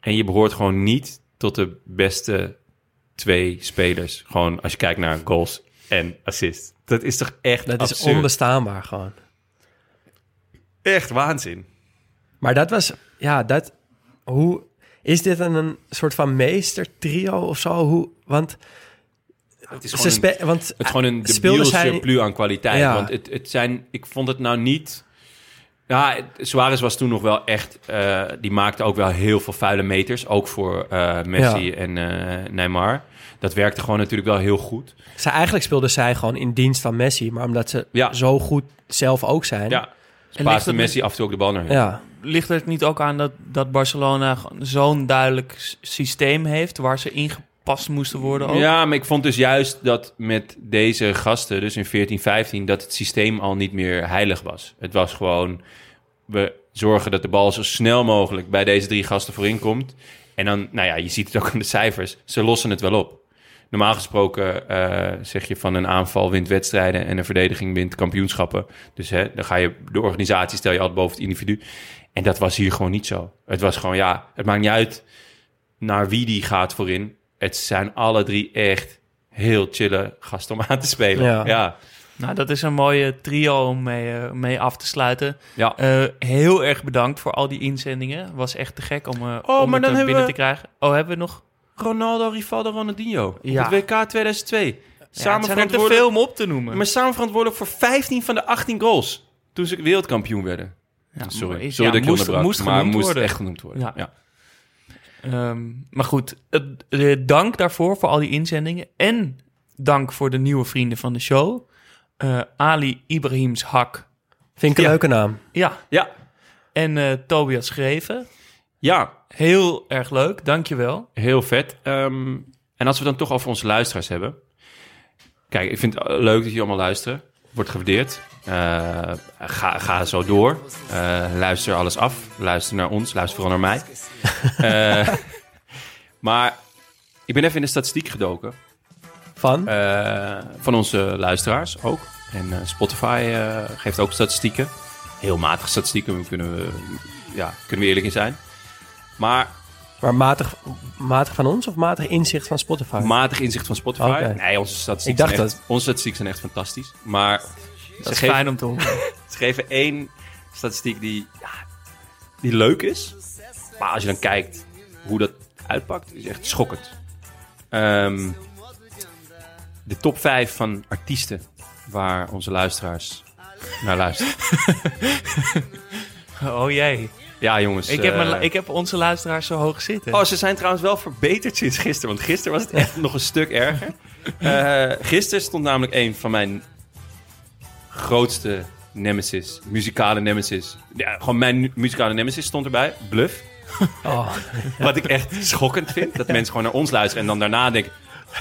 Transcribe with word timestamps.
En 0.00 0.16
je 0.16 0.24
behoort 0.24 0.52
gewoon 0.52 0.82
niet 0.82 1.20
tot 1.36 1.54
de 1.54 1.80
beste 1.84 2.56
twee 3.14 3.56
spelers. 3.60 4.22
Gewoon 4.26 4.60
als 4.60 4.72
je 4.72 4.78
kijkt 4.78 5.00
naar 5.00 5.18
goals 5.24 5.62
en 5.88 6.16
assists. 6.24 6.72
Dat 6.84 7.02
is 7.02 7.16
toch 7.16 7.36
echt 7.40 7.66
Dat 7.66 7.90
is 7.90 8.02
onbestaanbaar 8.02 8.82
gewoon. 8.82 9.12
Echt 10.82 11.10
waanzin. 11.10 11.66
Maar 12.38 12.54
dat 12.54 12.70
was, 12.70 12.92
ja, 13.18 13.42
dat, 13.42 13.72
hoe, 14.24 14.62
is 15.02 15.22
dit 15.22 15.38
een, 15.38 15.54
een 15.54 15.78
soort 15.90 16.14
van 16.14 16.36
meestertrio 16.36 17.40
of 17.40 17.58
zo? 17.58 17.84
Hoe, 17.86 18.08
want 18.24 18.56
Het 19.58 19.84
is 19.84 19.92
gewoon 19.92 20.30
een, 20.30 20.46
want 20.46 20.68
het 20.68 20.74
is 20.78 20.86
gewoon 20.86 21.04
een 21.04 21.22
debiel 21.22 21.64
zij- 21.64 21.90
surplus 21.90 22.18
aan 22.18 22.32
kwaliteit. 22.32 22.78
Ja. 22.78 22.94
Want 22.94 23.08
het, 23.08 23.30
het 23.30 23.50
zijn, 23.50 23.86
ik 23.90 24.06
vond 24.06 24.28
het 24.28 24.38
nou 24.38 24.58
niet... 24.58 25.04
Ja, 25.90 26.14
het- 26.14 26.48
Suarez 26.48 26.80
was 26.80 26.96
toen 26.96 27.08
nog 27.08 27.22
wel 27.22 27.44
echt... 27.44 27.78
eh, 27.86 28.22
die 28.40 28.50
maakte 28.50 28.82
ook 28.82 28.96
wel 28.96 29.08
heel 29.08 29.40
veel 29.40 29.52
vuile 29.52 29.82
meters. 29.82 30.26
Ook 30.26 30.48
voor 30.48 30.86
eh, 30.90 31.22
Messi 31.22 31.64
Ja. 31.66 31.74
en 31.74 31.98
eh, 31.98 32.52
Neymar. 32.52 33.02
Dat 33.38 33.54
werkte 33.54 33.80
gewoon 33.80 33.98
natuurlijk 33.98 34.28
wel 34.28 34.38
heel 34.38 34.56
goed. 34.56 34.94
zij, 35.16 35.32
eigenlijk 35.32 35.64
speelde 35.64 35.88
zij 35.88 36.14
gewoon 36.14 36.36
in 36.36 36.52
dienst 36.52 36.80
van 36.80 36.96
Messi. 36.96 37.30
Maar 37.30 37.44
omdat 37.44 37.70
ze 37.70 37.86
Ja. 37.92 38.12
zo 38.12 38.38
goed 38.38 38.64
zelf 38.86 39.24
ook 39.24 39.44
zijn, 39.44 39.70
Ja, 39.70 39.88
paaste 40.42 40.68
het 40.70 40.78
Messi 40.78 41.00
af 41.02 41.10
en 41.10 41.16
toe 41.16 41.24
ook 41.24 41.30
de 41.30 41.36
bal 41.36 41.52
naar 41.52 41.62
hem. 41.62 41.72
Ja, 41.72 42.00
Ligt 42.22 42.48
er 42.50 42.62
niet 42.64 42.84
ook 42.84 43.00
aan 43.00 43.16
dat, 43.16 43.30
dat 43.36 43.70
Barcelona 43.72 44.36
zo'n 44.58 45.06
duidelijk 45.06 45.76
systeem 45.80 46.44
heeft 46.44 46.78
waar 46.78 46.98
ze 46.98 47.10
moesten 47.88 48.18
worden 48.18 48.48
ook? 48.48 48.56
Ja, 48.56 48.84
maar 48.84 48.96
ik 48.96 49.04
vond 49.04 49.22
dus 49.22 49.36
juist 49.36 49.78
dat 49.82 50.14
met 50.16 50.56
deze 50.58 51.14
gasten, 51.14 51.60
dus 51.60 51.76
in 51.76 51.84
14, 51.84 52.18
15, 52.18 52.64
dat 52.64 52.82
het 52.82 52.94
systeem 52.94 53.40
al 53.40 53.54
niet 53.54 53.72
meer 53.72 54.08
heilig 54.08 54.42
was. 54.42 54.74
Het 54.78 54.92
was 54.92 55.12
gewoon, 55.14 55.60
we 56.24 56.52
zorgen 56.72 57.10
dat 57.10 57.22
de 57.22 57.28
bal 57.28 57.52
zo 57.52 57.62
snel 57.62 58.04
mogelijk 58.04 58.50
bij 58.50 58.64
deze 58.64 58.86
drie 58.86 59.04
gasten 59.04 59.34
voorin 59.34 59.58
komt. 59.58 59.94
En 60.34 60.44
dan, 60.44 60.68
nou 60.70 60.86
ja, 60.86 60.94
je 60.94 61.08
ziet 61.08 61.32
het 61.32 61.42
ook 61.42 61.50
aan 61.52 61.58
de 61.58 61.64
cijfers, 61.64 62.16
ze 62.24 62.42
lossen 62.42 62.70
het 62.70 62.80
wel 62.80 62.94
op. 62.94 63.18
Normaal 63.70 63.94
gesproken 63.94 64.68
eh, 64.68 65.18
zeg 65.22 65.48
je 65.48 65.56
van 65.56 65.74
een 65.74 65.86
aanval 65.86 66.30
wint 66.30 66.48
wedstrijden 66.48 67.06
en 67.06 67.18
een 67.18 67.24
verdediging 67.24 67.74
wint 67.74 67.94
kampioenschappen. 67.94 68.66
Dus 68.94 69.10
hè, 69.10 69.34
dan 69.34 69.44
ga 69.44 69.56
je 69.56 69.74
de 69.92 70.00
organisatie 70.00 70.58
stel 70.58 70.72
je 70.72 70.78
altijd 70.78 70.96
boven 70.96 71.12
het 71.12 71.22
individu. 71.22 71.60
En 72.12 72.22
dat 72.22 72.38
was 72.38 72.56
hier 72.56 72.72
gewoon 72.72 72.90
niet 72.90 73.06
zo. 73.06 73.32
Het 73.46 73.60
was 73.60 73.76
gewoon, 73.76 73.96
ja, 73.96 74.26
het 74.34 74.46
maakt 74.46 74.60
niet 74.60 74.70
uit 74.70 75.04
naar 75.78 76.08
wie 76.08 76.26
die 76.26 76.42
gaat 76.42 76.74
voorin. 76.74 77.16
Het 77.40 77.56
zijn 77.56 77.94
alle 77.94 78.22
drie 78.22 78.50
echt 78.52 79.00
heel 79.28 79.68
chille 79.70 80.16
gasten 80.20 80.54
om 80.54 80.62
aan 80.68 80.78
te 80.78 80.86
spelen. 80.86 81.24
Ja. 81.24 81.46
Ja, 81.46 81.76
Nou, 82.16 82.34
dat 82.34 82.50
is 82.50 82.62
een 82.62 82.72
mooie 82.74 83.20
trio 83.20 83.68
om 83.68 83.82
mee, 83.82 84.12
eh, 84.18 84.30
mee 84.30 84.60
af 84.60 84.76
te 84.76 84.86
sluiten. 84.86 85.36
ja. 85.54 85.76
Eh, 85.76 86.04
heel 86.18 86.64
erg 86.64 86.84
bedankt 86.84 87.20
voor 87.20 87.32
al 87.32 87.48
die 87.48 87.60
inzendingen. 87.60 88.34
Was 88.34 88.54
echt 88.54 88.74
te 88.76 88.82
gek 88.82 89.06
om, 89.06 89.16
eh 89.16 89.22
Oh, 89.22 89.26
om 89.26 89.36
maar 89.36 89.56
het 89.56 89.66
dan 89.70 89.80
er 89.82 89.86
hebben 89.86 90.04
binnen 90.04 90.22
we- 90.22 90.26
te 90.30 90.32
krijgen. 90.32 90.68
Oh, 90.78 90.92
hebben 90.92 91.12
we 91.14 91.20
nog? 91.20 91.42
Ronaldo, 91.74 92.28
Rivaldo, 92.28 92.70
Ronaldinho. 92.70 93.38
Ja. 93.42 93.64
Op 93.64 93.70
het 93.70 93.90
WK 93.90 94.04
2002. 94.08 94.66
Ja, 94.66 94.72
Samen 94.72 95.06
het 95.10 95.12
zijn 95.20 95.36
er 95.38 95.46
te 95.46 95.50
verantwoordelijk- 95.50 95.94
veel 95.94 96.08
om 96.08 96.16
op 96.16 96.36
te 96.36 96.46
noemen. 96.46 96.76
Maar 96.76 96.86
samen 96.86 97.12
verantwoordelijk 97.12 97.56
voor 97.58 97.66
15 97.66 98.22
van 98.22 98.34
de 98.34 98.46
18 98.46 98.80
goals. 98.80 99.28
Toen 99.52 99.66
ze 99.66 99.82
wereldkampioen 99.82 100.42
werden. 100.44 100.74
Ja, 101.12 101.24
Sorry, 101.28 101.70
Sorry 101.70 101.72
ja, 101.76 101.84
dat 101.84 101.94
ik 101.94 102.04
je 102.04 102.08
moest, 102.10 102.20
onderbrak, 102.20 102.42
moest 102.42 102.64
maar 102.64 102.84
moest 102.86 103.04
worden. 103.04 103.22
echt 103.22 103.34
genoemd 103.36 103.60
worden. 103.60 103.92
Ja. 103.96 104.12
Ehm, 105.22 105.68
maar 105.90 106.04
goed, 106.04 106.36
eh, 106.50 107.12
eh, 107.12 107.18
dank 107.26 107.56
daarvoor 107.56 107.96
voor 107.96 108.08
al 108.08 108.18
die 108.18 108.30
inzendingen. 108.30 108.86
En 108.96 109.38
dank 109.76 110.12
voor 110.12 110.30
de 110.30 110.38
nieuwe 110.38 110.64
vrienden 110.64 110.98
van 110.98 111.12
de 111.12 111.18
show. 111.18 111.68
Eh, 112.16 112.40
Ali 112.56 113.02
Ibrahims 113.06 113.62
Hak. 113.64 114.08
vind 114.54 114.72
ik 114.72 114.78
een 114.78 114.84
Ja. 114.84 114.90
leuke 114.90 115.06
naam. 115.06 115.38
Ja, 115.52 115.78
Ja. 115.88 116.10
en 116.72 116.98
eh, 116.98 117.12
Tobias 117.26 117.66
Schreven. 117.66 118.26
ja, 118.78 119.18
Heel 119.28 119.84
erg 119.88 120.10
leuk, 120.10 120.44
dankjewel. 120.44 121.10
heel 121.14 121.42
vet. 121.42 121.76
Ehm, 121.82 122.36
en 122.76 122.86
als 122.86 122.98
we 122.98 123.04
het 123.08 123.18
dan 123.18 123.26
toch 123.26 123.32
over 123.36 123.48
onze 123.48 123.66
luisteraars 123.66 124.08
hebben. 124.08 124.34
Kijk, 125.48 125.70
ik 125.70 125.78
vind 125.78 125.94
het 125.94 126.06
leuk 126.08 126.34
dat 126.36 126.44
jullie 126.44 126.58
allemaal 126.58 126.76
luisteren. 126.76 127.22
Wordt 127.50 127.70
gewaardeerd. 127.70 128.20
Eh, 128.44 129.12
ga, 129.40 129.78
ga 129.78 130.04
zo 130.04 130.24
door. 130.24 130.58
Eh, 130.90 131.24
luister 131.36 131.74
alles 131.74 131.96
af. 131.96 132.14
Luister 132.36 132.76
naar 132.76 132.88
ons. 132.88 133.12
Luister 133.12 133.40
vooral 133.40 133.58
naar 133.58 133.70
mij. 133.70 133.82
Eh, 134.56 135.08
maar 136.18 136.56
ik 137.24 137.34
ben 137.34 137.44
even 137.44 137.56
in 137.56 137.62
de 137.62 137.68
statistiek 137.68 138.08
gedoken. 138.08 138.52
Van? 139.34 139.64
Van 140.60 140.74
onze 140.74 140.98
luisteraars 140.98 141.82
ook. 141.82 142.00
En 142.32 142.66
Spotify 142.66 143.32
geeft 143.76 143.98
ook 143.98 144.12
statistieken. 144.12 144.68
Heel 145.20 145.36
matige 145.36 145.68
statistieken, 145.68 146.14
daar 146.14 146.24
kunnen 146.24 146.56
we, 146.56 146.68
ja, 147.34 147.54
kunnen 147.66 147.80
we 147.80 147.86
eerlijk 147.86 148.06
in 148.06 148.12
zijn. 148.12 148.36
Maar 149.16 149.48
maar 150.00 150.14
matig, 150.14 150.54
matig 150.98 151.34
van 151.34 151.46
ons 151.46 151.66
of 151.66 151.74
matig 151.74 152.06
inzicht 152.08 152.46
van 152.46 152.58
Spotify? 152.58 153.00
matig 153.04 153.40
inzicht 153.40 153.66
van 153.66 153.76
Spotify. 153.76 154.32
Nee, 154.36 154.60
onze 154.60 154.74
statistieken, 154.74 155.24
Ik 155.24 155.30
dacht 155.30 155.38
zijn 155.50 155.60
echt, 155.60 155.68
onze 155.68 155.82
statistieken 155.82 156.20
zijn 156.20 156.32
echt 156.32 156.40
fantastisch. 156.40 156.92
Maar 157.02 157.38
Dat 157.38 157.48
ze 158.04 158.10
is 158.10 158.18
geven, 158.18 158.34
fijn 158.34 158.48
om 158.48 158.56
te 158.56 158.64
horen. 158.64 158.82
ze 159.30 159.36
geven 159.36 159.68
één 159.70 160.10
statistiek 160.52 161.00
die, 161.00 161.26
ja, 161.40 161.48
die 162.40 162.52
leuk 162.56 162.82
is. 162.82 163.14
Maar 163.78 163.88
als 163.88 164.02
je 164.02 164.08
dan 164.08 164.18
kijkt 164.18 164.64
hoe 165.06 165.18
dat 165.18 165.30
uitpakt, 165.66 166.14
is 166.14 166.26
echt 166.26 166.46
schokkend. 166.46 166.90
Ehm, 167.68 168.30
de 169.84 169.96
top 169.96 170.18
5 170.18 170.54
van 170.56 170.84
artiesten 170.88 171.42
waar 171.86 172.30
onze 172.30 172.50
luisteraars 172.50 173.22
naar 173.84 173.96
luisteren. 173.96 174.34
Oh 176.42 176.70
jee. 176.70 177.10
Ja, 177.40 177.60
jongens. 177.60 177.88
Ik 177.88 178.02
heb, 178.02 178.14
eh, 178.16 178.28
mijn, 178.28 178.42
ik 178.42 178.52
heb 178.52 178.68
onze 178.68 178.96
luisteraars 178.96 179.46
zo 179.46 179.54
hoog 179.56 179.82
zitten. 179.82 180.14
Oh, 180.14 180.24
ze 180.24 180.36
zijn 180.36 180.56
trouwens 180.56 180.82
wel 180.82 180.96
verbeterd 180.96 181.56
sinds 181.56 181.78
gisteren. 181.78 182.14
Want 182.14 182.26
gisteren 182.26 182.52
was 182.52 182.62
het 182.62 182.72
echt 182.72 182.96
nog 182.96 183.14
een 183.14 183.20
stuk 183.20 183.50
erger. 183.50 183.88
Eh 184.38 184.90
gisteren 185.00 185.44
stond 185.44 185.64
namelijk 185.64 185.94
een 185.94 186.14
van 186.14 186.30
mijn 186.30 186.62
grootste 187.88 188.62
nemesis, 188.92 189.60
muzikale 189.64 190.20
nemesis. 190.20 190.76
Ja, 190.96 191.16
gewoon 191.18 191.38
mijn 191.38 191.72
muzikale 191.74 192.14
nemesis 192.14 192.46
stond 192.46 192.64
erbij. 192.64 192.94
Bluff. 193.08 193.42
Oh, 194.04 194.32
Wat 194.78 194.96
ik 194.96 195.04
echt 195.04 195.34
schokkend 195.40 195.92
vind. 195.92 196.16
Dat 196.16 196.26
mensen 196.26 196.46
gewoon 196.46 196.62
naar 196.62 196.72
ons 196.72 196.90
luisteren 196.90 197.20
en 197.22 197.28
dan 197.28 197.38
daarna 197.38 197.70
denken... 197.70 197.92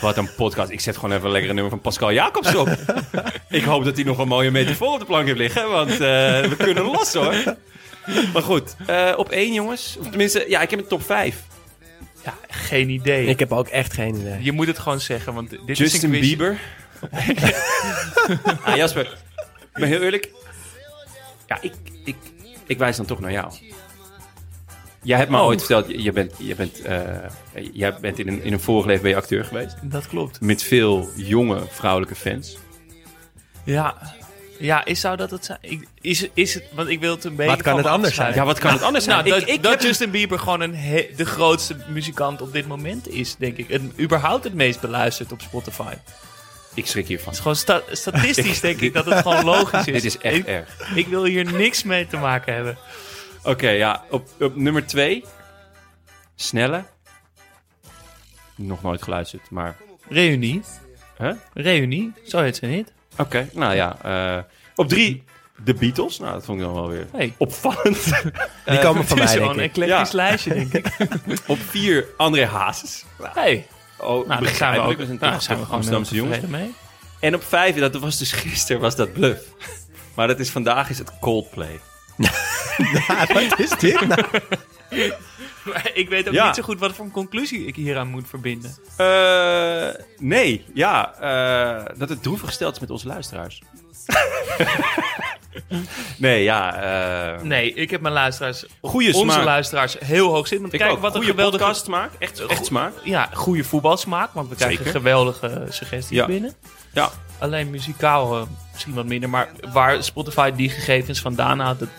Wat 0.01 0.17
een 0.17 0.29
podcast. 0.35 0.69
Ik 0.71 0.79
zet 0.79 0.95
gewoon 0.95 1.11
even 1.11 1.25
een 1.25 1.31
lekkere 1.31 1.53
nummer 1.53 1.71
van 1.71 1.81
Pascal 1.81 2.11
Jacobs 2.11 2.55
op. 2.55 2.69
ik 3.49 3.63
hoop 3.63 3.83
dat 3.83 3.95
hij 3.95 4.03
nog 4.05 4.17
een 4.17 4.27
mooie 4.27 4.51
metafoor 4.51 4.93
op 4.93 4.99
de 4.99 5.05
plank 5.05 5.25
heeft 5.25 5.37
liggen. 5.37 5.69
Want 5.69 5.91
eh, 5.91 5.97
we 5.97 6.55
kunnen 6.57 6.83
los 6.83 7.13
hoor. 7.13 7.33
Maar 8.33 8.41
goed, 8.41 8.75
eh, 8.87 9.13
op 9.17 9.29
één 9.29 9.53
jongens. 9.53 9.97
Of 9.99 10.07
tenminste, 10.07 10.45
ja, 10.47 10.61
ik 10.61 10.69
heb 10.69 10.79
een 10.79 10.87
top 10.87 11.03
5. 11.03 11.43
Ja, 12.25 12.33
geen 12.49 12.89
idee. 12.89 13.25
ik 13.25 13.39
heb 13.39 13.51
ook 13.51 13.67
echt 13.67 13.93
geen 13.93 14.15
idee. 14.15 14.43
Je 14.43 14.51
moet 14.51 14.67
het 14.67 14.79
gewoon 14.79 14.99
zeggen, 14.99 15.33
want 15.33 15.49
dit 15.49 15.79
is 15.79 16.01
een 16.03 16.09
quiz. 16.09 16.19
Bieber. 16.21 16.59
ah, 18.63 18.75
Jasper, 18.75 19.17
ik 19.59 19.69
ben 19.73 19.87
heel 19.87 20.01
eerlijk. 20.01 20.29
Ja, 21.47 21.57
ik, 21.61 21.73
ik, 22.03 22.15
ik 22.67 22.77
wijs 22.77 22.97
dan 22.97 23.05
toch 23.05 23.19
naar 23.19 23.31
jou. 23.31 23.53
Jij 25.01 25.17
hebt 25.17 25.29
me 25.29 25.37
Oh. 25.37 25.43
ooit 25.45 25.59
verteld, 25.63 26.01
je, 26.03 26.11
bent, 26.11 26.33
je 26.37 26.55
bent, 26.55 26.81
eh, 26.81 27.01
jij 27.73 27.99
bent 27.99 28.19
in 28.19 28.27
een, 28.27 28.43
in 28.43 28.53
een 28.53 28.59
vorig 28.59 28.85
leven 28.85 29.01
ben 29.01 29.11
je 29.11 29.17
acteur 29.17 29.45
geweest. 29.45 29.75
Dat 29.81 30.07
klopt. 30.07 30.41
Met 30.41 30.63
veel 30.63 31.09
jonge 31.15 31.61
vrouwelijke 31.69 32.15
fans. 32.15 32.57
Ja. 33.63 34.15
Ja, 34.59 34.85
is, 34.85 34.99
zou 34.99 35.15
dat 35.17 35.31
het 35.31 35.45
zijn? 35.45 35.57
Ik- 35.61 35.87
Is, 36.01 36.27
is 36.33 36.53
het, 36.53 36.63
want 36.73 36.89
ik 36.89 36.99
wil 36.99 37.15
het 37.15 37.23
een 37.23 37.35
beetje 37.35 37.51
Wat 37.51 37.61
kan 37.61 37.77
het 37.77 37.85
anders 37.85 38.07
afsluiten. 38.09 38.41
Ja, 38.41 38.47
wat 38.47 38.59
kan 38.59 38.73
het 38.73 38.81
anders 38.81 39.03
zijn? 39.03 39.17
Nou, 39.17 39.29
dat, 39.29 39.41
ik, 39.41 39.47
ik 39.55 39.63
dat 39.63 39.71
heb- 39.71 39.81
Justin 39.81 40.11
Bieber 40.11 40.39
gewoon 40.39 40.61
een 40.61 40.75
he- 40.75 41.09
de 41.15 41.25
grootste 41.25 41.75
muzikant 41.87 42.41
op 42.41 42.53
dit 42.53 42.67
moment 42.67 43.07
is, 43.09 43.35
denk 43.35 43.57
ik. 43.57 43.69
En 43.69 43.93
überhaupt 43.99 44.43
het 44.43 44.53
meest 44.53 44.79
beluisterd 44.81 45.31
op 45.31 45.41
Spotify. 45.41 45.89
Het 45.89 45.99
ik 46.77 46.85
schrik 46.87 47.07
hiervan. 47.07 47.33
is 47.33 47.39
gewoon 47.39 47.55
sta- 47.55 47.81
statistisch 47.91 48.59
denk 48.67 48.79
ik 48.81 48.93
dat 48.93 49.05
het 49.05 49.17
gewoon 49.21 49.43
logisch 49.43 49.85
is. 49.87 49.93
Dit 49.93 50.03
is 50.05 50.17
echt 50.17 50.35
ik, 50.35 50.45
erg. 50.45 50.91
ik 50.95 51.07
wil 51.07 51.23
hier 51.23 51.51
niks 51.53 51.83
mee 51.83 52.07
te 52.07 52.17
maken 52.17 52.53
hebben. 52.53 52.77
Oké, 53.43 53.69
ja. 53.69 54.03
Op, 54.09 54.27
op 54.39 54.55
nummer 54.55 54.85
twee. 54.87 55.23
Snelle. 56.35 56.83
Nog 58.55 58.81
nooit 58.81 59.01
geluisterd, 59.03 59.49
maar... 59.49 59.77
Reunie. 60.09 60.61
Huh? 61.17 61.31
Reunie, 61.53 62.11
zo 62.25 62.39
heet 62.41 62.55
ze 62.55 62.65
niet. 62.65 62.93
Oké, 63.19 63.49
nou 63.53 63.75
ja. 63.75 63.97
eh, 64.03 64.43
op 64.75 64.87
drie, 64.89 65.23
de 65.63 65.73
Beatles. 65.73 66.19
Nou, 66.19 66.33
dat 66.33 66.45
vond 66.45 66.59
ik 66.59 66.65
dan 66.65 66.73
wel 66.73 66.89
weer 66.89 67.07
Hey. 67.11 67.33
opvallend. 67.37 68.03
Die 68.65 68.79
komen 68.79 69.05
van 69.07 69.17
mij, 69.17 69.25
is 69.25 69.31
denk 69.33 69.51
ik. 69.53 69.59
eclectisch 69.59 70.11
Ja. 70.11 70.15
lijstje, 70.17 70.53
denk 70.53 70.73
ik. 70.73 70.85
op 71.47 71.57
vier, 71.69 72.05
André 72.17 72.45
Hazes. 72.45 73.03
Hey. 73.21 73.67
Oh, 73.97 74.27
Nou, 74.27 74.43
daar 74.43 74.53
zijn 74.53 74.73
we 74.73 74.79
ook 74.79 74.95
zijn 74.97 75.17
nou, 75.19 75.39
zijn 75.41 75.57
we 75.57 75.63
gewoon 75.63 75.77
Amsterdamse 75.77 76.13
heel 76.13 76.23
jongens. 76.23 76.45
mee. 76.45 76.73
En 77.19 77.35
op 77.35 77.43
vijf, 77.43 77.75
dat 77.75 77.95
was 77.95 78.17
dus 78.17 78.31
gisteren, 78.31 78.81
was 78.81 78.95
dat 78.95 79.13
Bluff. 79.13 79.41
Maar 80.15 80.27
dat 80.27 80.39
is 80.39 80.49
vandaag 80.49 80.89
is 80.89 80.97
het 80.97 81.11
Coldplay. 81.19 81.79
Wat 83.33 83.59
is 83.59 83.69
dit 83.69 84.07
nou? 84.07 84.23
Maar 85.73 85.89
ik 85.93 86.09
weet 86.09 86.27
ook 86.27 86.33
Ja. 86.33 86.45
niet 86.45 86.55
zo 86.55 86.61
goed 86.61 86.79
wat 86.79 86.93
voor 86.93 87.05
een 87.05 87.11
conclusie 87.11 87.65
ik 87.65 87.75
hieraan 87.75 88.07
moet 88.07 88.27
verbinden. 88.27 88.75
Eh, 88.97 89.87
nee, 90.17 90.65
ja. 90.73 91.13
eh, 91.19 91.85
dat 91.97 92.09
het 92.09 92.23
droevig 92.23 92.47
gesteld 92.47 92.73
is 92.73 92.79
met 92.79 92.89
onze 92.89 93.07
luisteraars. 93.07 93.61
nee, 96.17 96.43
ja. 96.43 96.75
eh 97.35 97.41
Nee, 97.41 97.73
ik 97.73 97.89
heb 97.89 98.01
mijn 98.01 98.13
luisteraars, 98.13 98.65
Goeie 98.81 99.13
onze 99.15 99.31
smaak. 99.31 99.45
luisteraars, 99.45 99.95
heel 99.99 100.27
hoog 100.27 100.47
zitten. 100.47 100.61
Want 100.61 100.73
Ik 100.73 100.79
kijk, 100.79 100.91
ook. 100.91 100.99
wat 100.99 101.15
een 101.15 101.23
geweldige... 101.23 101.63
podcast 101.63 101.85
smaak. 101.85 102.11
Echt, 102.19 102.45
echt 102.45 102.65
smaak. 102.65 102.93
Ja, 103.03 103.29
goede 103.33 103.63
voetbalsmaak, 103.63 104.33
want 104.33 104.49
we 104.49 104.55
krijgen 104.55 104.85
geweldige 104.85 105.65
suggesties 105.69 106.17
Ja. 106.17 106.25
binnen. 106.25 106.53
Ja. 106.93 107.09
Alleen 107.39 107.69
muzikaal 107.69 108.47
misschien 108.71 108.93
wat 108.93 109.05
minder. 109.05 109.29
Maar 109.29 109.49
waar 109.71 110.03
Spotify 110.03 110.51
die 110.51 110.69
gegevens 110.69 111.19
vandaan 111.19 111.59
haalt, 111.59 111.79
dat 111.79 111.89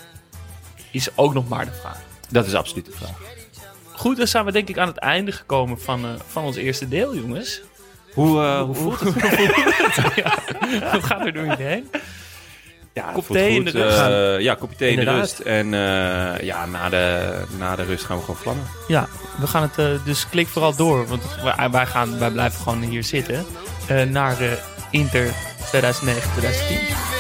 is 0.91 1.09
ook 1.15 1.35
nog 1.35 1.49
maar 1.49 1.65
de 1.65 1.73
vraag. 1.81 1.99
Dat 2.29 2.47
is 2.47 2.55
absoluut 2.55 2.87
de 2.87 2.93
vraag. 2.93 3.11
Goed, 4.01 4.17
dan 4.17 4.27
zijn 4.27 4.45
we 4.45 4.53
denk 4.53 4.69
ik 4.69 4.79
aan 4.79 4.87
het 4.87 4.99
einde 4.99 5.33
gekomen 5.33 5.81
van, 5.81 6.05
eh, 6.05 6.11
van 6.27 6.45
ons 6.45 6.57
eerste 6.57 6.89
deel, 6.89 7.15
jongens. 7.15 7.61
Hoe, 8.15 8.43
eh, 8.43 8.63
hoe 8.63 8.75
voelt 8.75 9.01
het? 9.01 9.15
Wat 10.93 11.05
gaat 11.05 11.27
er 11.27 11.33
door 11.33 11.45
je 11.45 11.57
heen? 11.57 11.91
Ja, 12.93 13.11
Kop 13.13 13.27
thee 13.27 13.55
in 13.55 13.65
de 13.65 13.71
rust. 13.71 13.99
Eh, 13.99 14.41
ja, 14.41 14.55
kopje 14.55 14.77
thee 14.77 14.91
in 14.91 15.05
de 15.05 15.11
rust. 15.11 15.39
En 15.39 15.71
ja, 16.43 16.67
na 16.67 16.89
de, 16.89 17.35
na 17.59 17.77
de 17.77 17.83
rust 17.85 18.05
gaan 18.05 18.17
we 18.17 18.23
gewoon 18.23 18.41
vlammen. 18.41 18.65
Ja, 18.89 19.09
we 19.41 19.47
gaan 19.47 19.71
het, 19.73 20.05
dus 20.05 20.29
klik 20.29 20.47
vooral 20.47 20.77
door. 20.77 21.07
Want 21.07 21.23
wij, 21.43 21.71
wij, 21.71 21.87
gaan, 21.87 22.19
wij 22.19 22.31
blijven 22.31 22.61
gewoon 22.61 22.83
hier 22.83 23.05
zitten. 23.05 23.45
naar 24.11 24.41
eh, 24.41 24.53
Inter 24.91 25.27
2009-2010. 25.73 27.20